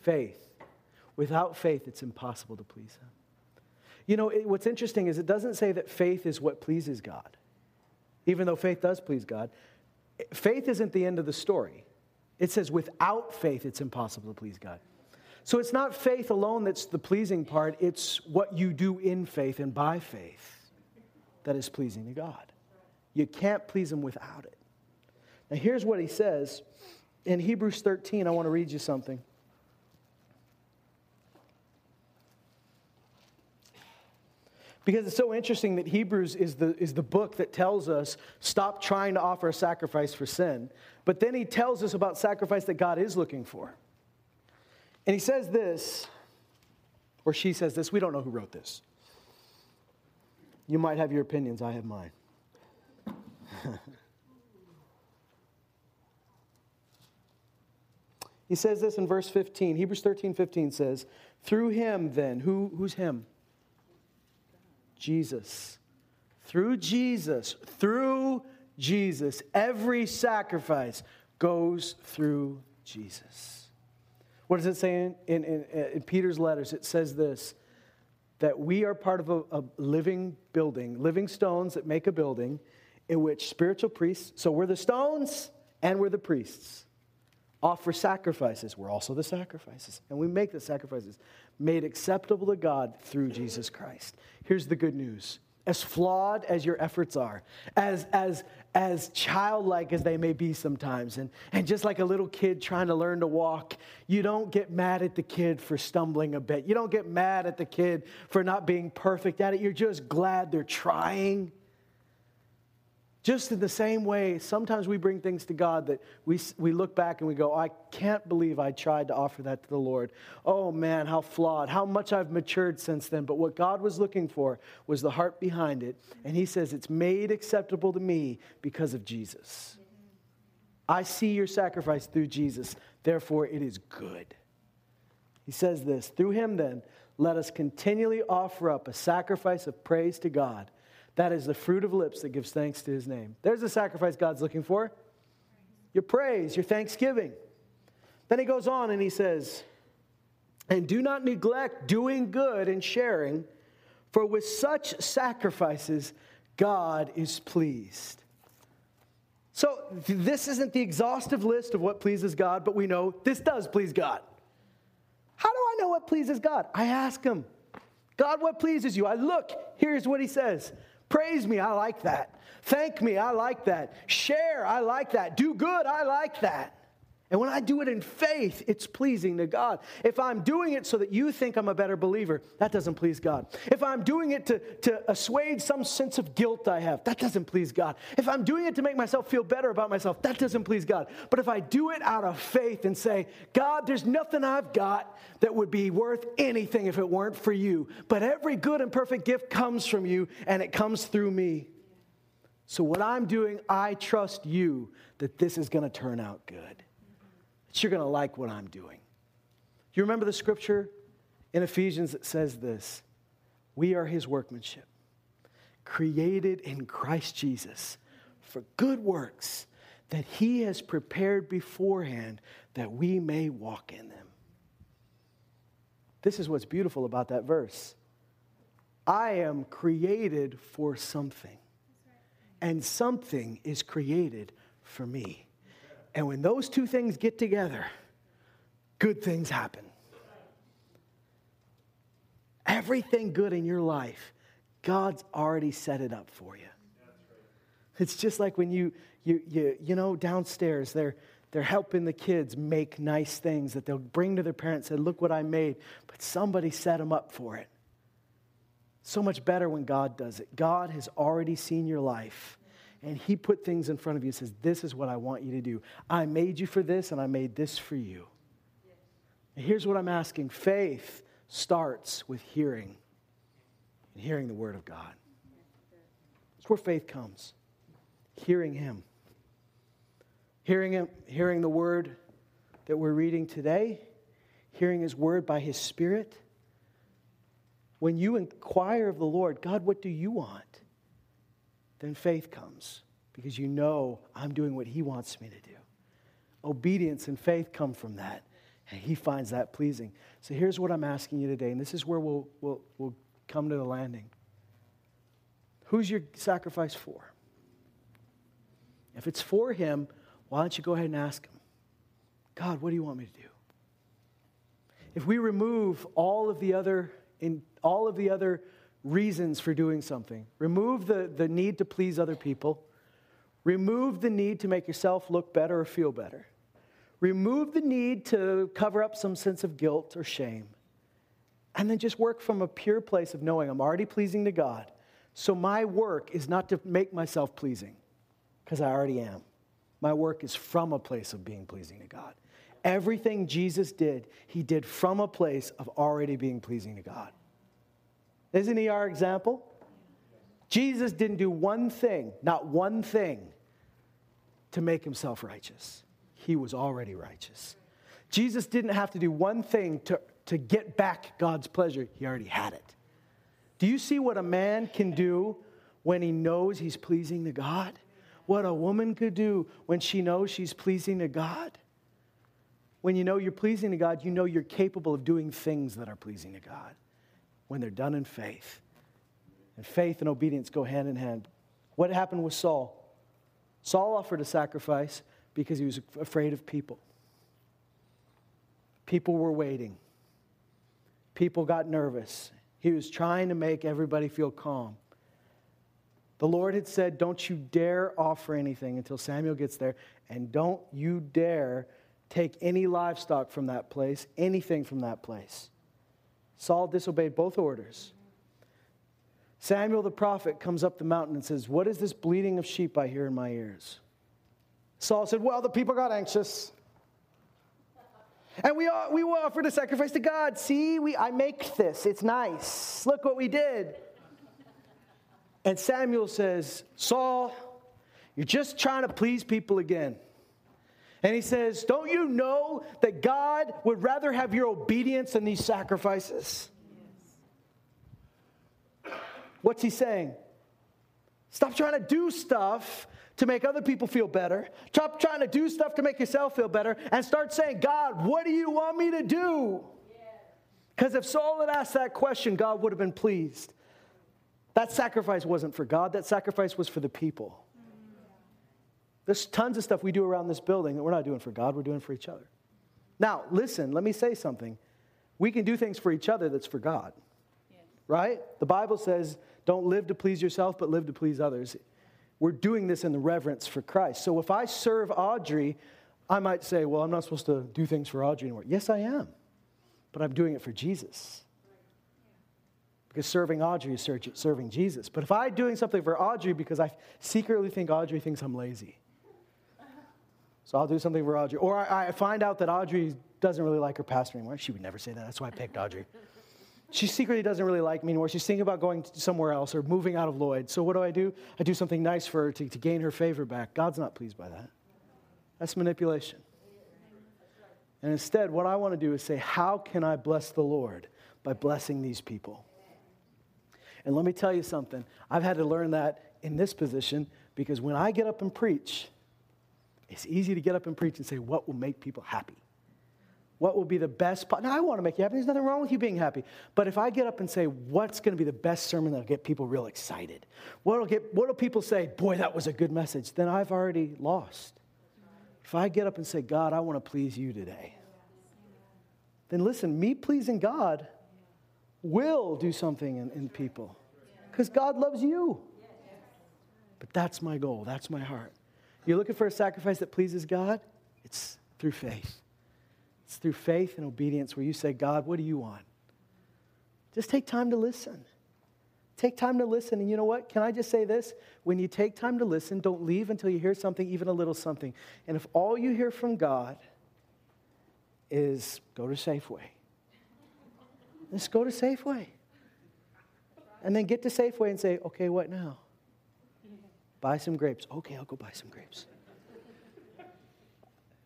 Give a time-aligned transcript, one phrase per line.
[0.01, 0.44] Faith.
[1.15, 3.09] Without faith, it's impossible to please Him.
[4.05, 7.37] You know, it, what's interesting is it doesn't say that faith is what pleases God,
[8.25, 9.49] even though faith does please God.
[10.33, 11.85] Faith isn't the end of the story.
[12.39, 14.79] It says without faith, it's impossible to please God.
[15.43, 19.59] So it's not faith alone that's the pleasing part, it's what you do in faith
[19.59, 20.71] and by faith
[21.43, 22.51] that is pleasing to God.
[23.13, 24.57] You can't please Him without it.
[25.49, 26.63] Now, here's what He says
[27.25, 28.27] in Hebrews 13.
[28.27, 29.21] I want to read you something.
[34.85, 38.83] Because it's so interesting that Hebrews is the, is the book that tells us stop
[38.83, 40.69] trying to offer a sacrifice for sin.
[41.05, 43.75] But then he tells us about sacrifice that God is looking for.
[45.07, 46.05] And he says this,
[47.25, 48.83] or she says this, we don't know who wrote this.
[50.67, 52.11] You might have your opinions, I have mine.
[58.47, 59.75] he says this in verse 15.
[59.77, 61.07] Hebrews 13, 15 says,
[61.43, 63.25] Through him, then, who, who's him?
[65.05, 65.77] Jesus.
[66.45, 68.41] Through Jesus, through
[68.79, 71.03] Jesus, every sacrifice
[71.37, 73.67] goes through Jesus.
[74.47, 76.73] What does it say in, in, in, in Peter's letters?
[76.73, 77.53] It says this
[78.39, 82.59] that we are part of a, a living building, living stones that make a building
[83.07, 85.51] in which spiritual priests, so we're the stones
[85.83, 86.84] and we're the priests,
[87.63, 88.77] offer sacrifices.
[88.77, 90.01] We're also the sacrifices.
[90.09, 91.17] And we make the sacrifices
[91.59, 94.15] made acceptable to God through Jesus Christ.
[94.43, 97.41] Here's the good news as flawed as your efforts are,
[97.75, 98.43] as, as,
[98.75, 102.87] as childlike as they may be sometimes, and, and just like a little kid trying
[102.87, 103.75] to learn to walk,
[104.07, 106.67] you don't get mad at the kid for stumbling a bit.
[106.67, 109.61] You don't get mad at the kid for not being perfect at it.
[109.61, 111.51] You're just glad they're trying.
[113.25, 116.95] Just in the same way, sometimes we bring things to God that we, we look
[116.95, 120.11] back and we go, I can't believe I tried to offer that to the Lord.
[120.45, 123.25] Oh man, how flawed, how much I've matured since then.
[123.25, 125.95] But what God was looking for was the heart behind it.
[126.23, 129.75] And He says, It's made acceptable to me because of Jesus.
[130.87, 134.35] I see your sacrifice through Jesus, therefore it is good.
[135.47, 136.83] He says this Through Him, then,
[137.17, 140.69] let us continually offer up a sacrifice of praise to God
[141.15, 143.35] that is the fruit of lips that gives thanks to his name.
[143.41, 144.91] There's the sacrifice God's looking for
[145.93, 147.31] your praise, your thanksgiving.
[148.27, 149.63] Then he goes on and he says,
[150.69, 153.45] And do not neglect doing good and sharing,
[154.11, 156.13] for with such sacrifices,
[156.57, 158.21] God is pleased.
[159.53, 163.65] So, this isn't the exhaustive list of what pleases God, but we know this does
[163.69, 164.19] please God.
[165.35, 166.65] How do I know what pleases God?
[166.73, 167.45] I ask Him,
[168.17, 169.05] God, what pleases you?
[169.05, 170.73] I look, here's what He says
[171.09, 172.39] Praise me, I like that.
[172.63, 173.93] Thank me, I like that.
[174.07, 175.37] Share, I like that.
[175.37, 176.73] Do good, I like that.
[177.31, 179.79] And when I do it in faith, it's pleasing to God.
[180.03, 183.19] If I'm doing it so that you think I'm a better believer, that doesn't please
[183.19, 183.47] God.
[183.65, 187.45] If I'm doing it to, to assuage some sense of guilt I have, that doesn't
[187.45, 187.95] please God.
[188.15, 191.07] If I'm doing it to make myself feel better about myself, that doesn't please God.
[191.31, 195.17] But if I do it out of faith and say, God, there's nothing I've got
[195.39, 199.25] that would be worth anything if it weren't for you, but every good and perfect
[199.25, 201.69] gift comes from you and it comes through me.
[202.67, 206.84] So, what I'm doing, I trust you that this is going to turn out good
[207.81, 208.99] you're going to like what I'm doing.
[209.93, 210.89] You remember the scripture
[211.53, 213.01] in Ephesians that says this
[213.75, 214.85] We are his workmanship,
[215.83, 217.97] created in Christ Jesus
[218.41, 219.67] for good works
[220.09, 222.41] that he has prepared beforehand
[222.75, 224.27] that we may walk in them.
[226.21, 227.95] This is what's beautiful about that verse.
[229.07, 231.57] I am created for something.
[232.61, 234.51] and something is created
[234.81, 235.44] for me.
[236.15, 237.85] And when those two things get together,
[238.99, 239.83] good things happen.
[242.65, 244.33] Everything good in your life,
[244.81, 246.65] God's already set it up for you.
[247.99, 248.93] It's just like when you,
[249.23, 251.15] you, you, you know, downstairs, they're,
[251.51, 255.03] they're helping the kids make nice things that they'll bring to their parents and say,
[255.03, 255.75] Look what I made.
[256.07, 257.67] But somebody set them up for it.
[259.03, 260.55] So much better when God does it.
[260.55, 262.57] God has already seen your life
[263.05, 265.43] and He put things in front of you and says, This is what I want
[265.43, 265.81] you to do.
[266.09, 268.27] I made you for this and I made this for you.
[269.55, 272.97] And here's what I'm asking faith starts with hearing
[274.13, 275.13] and hearing the Word of God.
[276.57, 277.53] It's where faith comes
[278.37, 279.03] hearing Him.
[280.63, 282.17] Hearing, him, hearing the Word
[282.87, 284.01] that we're reading today,
[284.71, 286.35] hearing His Word by His Spirit.
[287.99, 290.64] When you inquire of the Lord, God, what do you want?
[291.99, 293.01] Then faith comes
[293.33, 295.75] because you know I'm doing what He wants me to do.
[296.63, 298.43] Obedience and faith come from that,
[298.91, 300.11] and He finds that pleasing.
[300.41, 303.15] So here's what I'm asking you today, and this is where we'll, we'll, we'll
[303.47, 304.29] come to the landing.
[305.85, 307.33] Who's your sacrifice for?
[309.15, 310.07] If it's for Him,
[310.49, 311.59] why don't you go ahead and ask Him,
[312.55, 313.47] God, what do you want me to do?
[315.13, 318.61] If we remove all of the other, in all of the other
[319.05, 322.83] reasons for doing something, remove the, the need to please other people,
[323.63, 326.47] remove the need to make yourself look better or feel better,
[327.19, 330.67] remove the need to cover up some sense of guilt or shame,
[331.75, 334.91] and then just work from a pure place of knowing I'm already pleasing to God.
[335.35, 337.95] So my work is not to make myself pleasing
[338.63, 339.41] because I already am.
[340.01, 342.33] My work is from a place of being pleasing to God.
[342.83, 347.31] Everything Jesus did, he did from a place of already being pleasing to God.
[348.55, 349.63] Isn't he our example?
[350.69, 353.49] Jesus didn't do one thing, not one thing,
[354.71, 356.03] to make himself righteous.
[356.33, 357.75] He was already righteous.
[358.31, 362.45] Jesus didn't have to do one thing to, to get back God's pleasure, he already
[362.45, 362.95] had it.
[363.77, 365.57] Do you see what a man can do
[366.03, 367.99] when he knows he's pleasing to God?
[368.45, 371.77] what a woman could do when she knows she's pleasing to God.
[373.01, 376.07] When you know you're pleasing to God, you know you're capable of doing things that
[376.07, 376.95] are pleasing to God
[377.67, 378.81] when they're done in faith.
[379.77, 381.47] And faith and obedience go hand in hand.
[381.95, 383.01] What happened with Saul?
[383.81, 385.21] Saul offered a sacrifice
[385.53, 386.99] because he was afraid of people.
[389.05, 389.97] People were waiting.
[391.35, 392.51] People got nervous.
[392.79, 394.97] He was trying to make everybody feel calm.
[396.37, 399.95] The Lord had said, Don't you dare offer anything until Samuel gets there,
[400.29, 401.87] and don't you dare
[402.29, 405.69] take any livestock from that place, anything from that place.
[406.57, 408.13] Saul disobeyed both orders.
[409.59, 412.97] Samuel the prophet comes up the mountain and says, What is this bleating of sheep
[412.97, 413.99] I hear in my ears?
[414.99, 416.71] Saul said, Well, the people got anxious.
[418.63, 420.57] And we, uh, we offered a sacrifice to God.
[420.57, 422.05] See, we, I make this.
[422.05, 423.05] It's nice.
[423.05, 423.95] Look what we did.
[425.65, 427.53] And Samuel says, Saul,
[428.35, 430.15] you're just trying to please people again.
[431.25, 435.65] And he says, Don't you know that God would rather have your obedience than these
[435.65, 436.69] sacrifices?
[439.63, 440.35] What's he saying?
[441.49, 443.07] Stop trying to do stuff
[443.37, 444.69] to make other people feel better.
[444.93, 448.45] Stop trying to do stuff to make yourself feel better and start saying, God, what
[448.45, 449.83] do you want me to do?
[450.95, 453.73] Because if Saul had asked that question, God would have been pleased.
[454.75, 457.64] That sacrifice wasn't for God, that sacrifice was for the people.
[459.25, 461.75] There's tons of stuff we do around this building that we're not doing for God,
[461.75, 462.47] we're doing for each other.
[463.19, 464.77] Now, listen, let me say something.
[465.39, 467.13] We can do things for each other that's for God.
[467.71, 467.79] Yes.
[468.07, 468.39] Right?
[468.59, 471.75] The Bible says, don't live to please yourself, but live to please others.
[472.39, 474.23] We're doing this in the reverence for Christ.
[474.23, 475.77] So if I serve Audrey,
[476.29, 478.65] I might say, well, I'm not supposed to do things for Audrey anymore.
[478.67, 479.29] Yes, I am.
[480.11, 481.45] But I'm doing it for Jesus
[483.15, 485.07] because serving Audrey is serving Jesus.
[485.07, 488.97] But if I'm doing something for Audrey because I secretly think Audrey thinks I'm lazy,
[490.65, 491.59] so I'll do something for Audrey.
[491.59, 494.57] Or I, find out that Audrey doesn't really like her pastor anymore.
[494.57, 495.23] She would never say that.
[495.25, 496.05] That's why I picked Audrey.
[496.89, 498.29] She secretly doesn't really like me anymore.
[498.29, 500.69] She's thinking about going somewhere else or moving out of Lloyd.
[500.69, 501.33] So what do I do?
[501.59, 503.73] I do something nice for her to, to gain her favor back.
[503.75, 504.69] God's not pleased by that.
[505.59, 506.39] That's manipulation.
[508.01, 511.07] And instead, what I want to do is say, how can I bless the Lord
[511.43, 512.65] by blessing these people?
[514.03, 515.03] And let me tell you something.
[515.29, 519.09] I've had to learn that in this position because when I get up and preach,
[520.09, 522.55] it's easy to get up and preach and say, What will make people happy?
[523.57, 524.49] What will be the best?
[524.49, 525.35] Po- now, I want to make you happy.
[525.35, 526.43] There's nothing wrong with you being happy.
[526.75, 529.25] But if I get up and say, what's going to be the best sermon that'll
[529.25, 530.45] get people real excited?
[530.83, 533.33] What'll get, what'll people say, boy, that was a good message?
[533.33, 534.79] Then I've already lost.
[535.63, 537.95] If I get up and say, God, I want to please you today,
[539.49, 541.07] then listen, me pleasing God
[542.01, 543.97] will do something in, in people
[544.51, 545.61] because God loves you.
[546.99, 548.51] But that's my goal, that's my heart.
[549.05, 550.81] You're looking for a sacrifice that pleases God?
[551.23, 552.41] It's through faith.
[553.25, 555.83] It's through faith and obedience where you say, God, what do you want?
[557.13, 558.25] Just take time to listen.
[559.17, 559.99] Take time to listen.
[560.01, 560.49] And you know what?
[560.49, 561.33] Can I just say this?
[561.63, 564.53] When you take time to listen, don't leave until you hear something, even a little
[564.53, 564.93] something.
[565.27, 566.77] And if all you hear from God
[568.29, 569.61] is go to Safeway,
[571.31, 572.27] just go to Safeway.
[573.83, 575.77] And then get to Safeway and say, okay, what now?
[577.21, 577.87] Buy some grapes.
[577.91, 579.05] Okay, I'll go buy some grapes.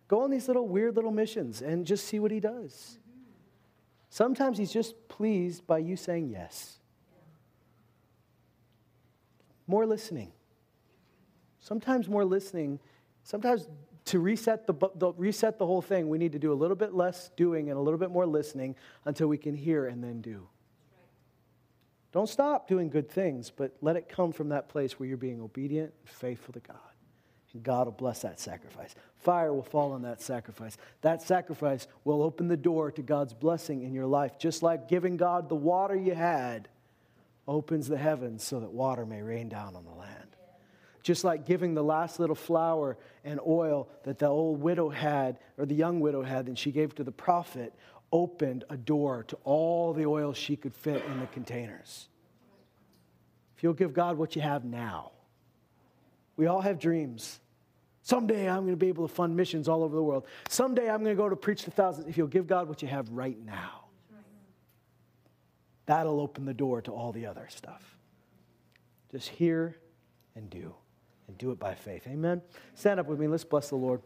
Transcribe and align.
Go 0.08 0.24
on 0.24 0.32
these 0.32 0.48
little 0.48 0.68
weird 0.68 0.96
little 0.96 1.12
missions 1.12 1.62
and 1.62 1.86
just 1.86 2.08
see 2.08 2.20
what 2.20 2.32
he 2.32 2.40
does. 2.40 2.98
Sometimes 4.10 4.58
he's 4.58 4.72
just 4.72 5.08
pleased 5.08 5.68
by 5.68 5.78
you 5.78 5.96
saying 5.96 6.30
yes. 6.30 6.80
More 9.68 9.86
listening. 9.86 10.32
Sometimes 11.60 12.10
more 12.10 12.26
listening. 12.26 12.80
Sometimes 13.24 13.68
to 14.06 14.20
reset 14.20 14.66
the, 14.66 14.74
the, 14.96 15.14
reset 15.14 15.60
the 15.60 15.66
whole 15.68 15.84
thing, 15.84 16.10
we 16.10 16.18
need 16.18 16.32
to 16.32 16.40
do 16.40 16.52
a 16.52 16.56
little 16.56 16.76
bit 16.76 16.96
less 16.96 17.30
doing 17.36 17.70
and 17.70 17.78
a 17.78 17.82
little 17.82 18.00
bit 18.00 18.10
more 18.10 18.26
listening 18.26 18.76
until 19.06 19.28
we 19.28 19.38
can 19.38 19.54
hear 19.54 19.86
and 19.86 20.04
then 20.04 20.22
do. 20.22 20.48
Don't 22.12 22.30
stop 22.30 22.68
doing 22.68 22.90
good 22.90 23.10
things, 23.10 23.52
but 23.52 23.76
let 23.82 23.96
it 23.96 24.10
come 24.10 24.32
from 24.32 24.50
that 24.50 24.70
place 24.70 25.00
where 25.00 25.08
you're 25.08 25.18
being 25.18 25.42
obedient 25.42 25.94
and 26.02 26.10
faithful 26.10 26.54
to 26.54 26.60
God. 26.60 26.78
And 27.54 27.64
God 27.64 27.88
will 27.88 27.94
bless 27.94 28.22
that 28.22 28.40
sacrifice. 28.40 28.96
Fire 29.18 29.54
will 29.54 29.64
fall 29.64 29.92
on 29.92 30.04
that 30.04 30.22
sacrifice. 30.22 30.78
That 31.02 31.22
sacrifice 31.22 31.88
will 32.04 32.22
open 32.22 32.48
the 32.48 32.58
door 32.58 32.92
to 32.92 33.02
God's 33.02 33.34
blessing 33.34 33.84
in 33.84 33.94
your 33.94 34.06
life, 34.06 34.38
just 34.38 34.64
like 34.64 34.88
giving 34.88 35.18
God 35.18 35.50
the 35.50 35.56
water 35.56 35.96
you 35.96 36.14
had 36.14 36.68
opens 37.48 37.88
the 37.88 37.98
heavens 37.98 38.44
so 38.44 38.60
that 38.60 38.72
water 38.72 39.06
may 39.06 39.22
rain 39.22 39.50
down 39.50 39.76
on 39.76 39.84
the 39.84 39.92
land. 39.92 40.36
Just 41.02 41.24
like 41.24 41.46
giving 41.46 41.74
the 41.74 41.84
last 41.84 42.20
little 42.20 42.36
flour 42.36 42.98
and 43.24 43.40
oil 43.46 43.88
that 44.04 44.20
the 44.20 44.28
old 44.28 44.62
widow 44.62 44.90
had, 44.90 45.40
or 45.58 45.66
the 45.66 45.74
young 45.74 46.02
widow 46.02 46.22
had, 46.22 46.48
and 46.48 46.60
she 46.60 46.72
gave 46.72 46.94
to 46.96 47.04
the 47.04 47.12
prophet, 47.12 47.74
opened 48.12 48.64
a 48.70 48.78
door 48.78 49.24
to 49.24 49.38
all 49.44 49.94
the 49.94 50.06
oil 50.06 50.34
she 50.34 50.56
could 50.56 50.74
fit 50.74 51.04
in 51.06 51.20
the 51.20 51.28
containers. 51.28 52.08
If 53.56 53.64
you'll 53.64 53.74
give 53.74 53.94
God 53.94 54.18
what 54.18 54.36
you 54.36 54.42
have 54.42 54.64
now, 54.64 55.12
we 56.38 56.48
all 56.48 56.62
have 56.62 56.80
dreams. 56.80 57.40
Someday 58.02 58.50
I'm 58.50 58.62
going 58.62 58.72
to 58.72 58.78
be 58.78 58.88
able 58.88 59.08
to 59.08 59.14
fund 59.14 59.36
missions 59.36 59.68
all 59.68 59.84
over 59.84 59.96
the 59.96 60.02
world. 60.02 60.26
Someday 60.48 60.90
I'm 60.90 61.04
going 61.04 61.16
to 61.16 61.22
go 61.22 61.30
to 61.30 61.36
preach 61.36 61.64
to 61.64 61.72
thousands. 61.72 62.08
If 62.08 62.18
you'll 62.18 62.28
give 62.28 62.48
God 62.48 62.68
what 62.68 62.82
you 62.82 62.88
have 62.88 63.10
right 63.10 63.38
now, 63.46 63.86
that'll 65.86 66.20
open 66.20 66.46
the 66.46 66.54
door 66.54 66.82
to 66.84 66.92
all 66.92 67.12
the 67.12 67.26
other 67.26 67.48
stuff. 67.50 67.98
Just 69.12 69.28
hear 69.28 69.76
and 70.36 70.50
do, 70.50 70.74
and 71.28 71.38
do 71.38 71.52
it 71.52 71.60
by 71.60 71.76
faith. 71.76 72.08
Amen. 72.08 72.42
Stand 72.76 73.00
up 73.00 73.08
with 73.08 73.20
me. 73.20 73.28
Let's 73.28 73.44
bless 73.44 73.70
the 73.70 73.76
Lord. 73.76 74.02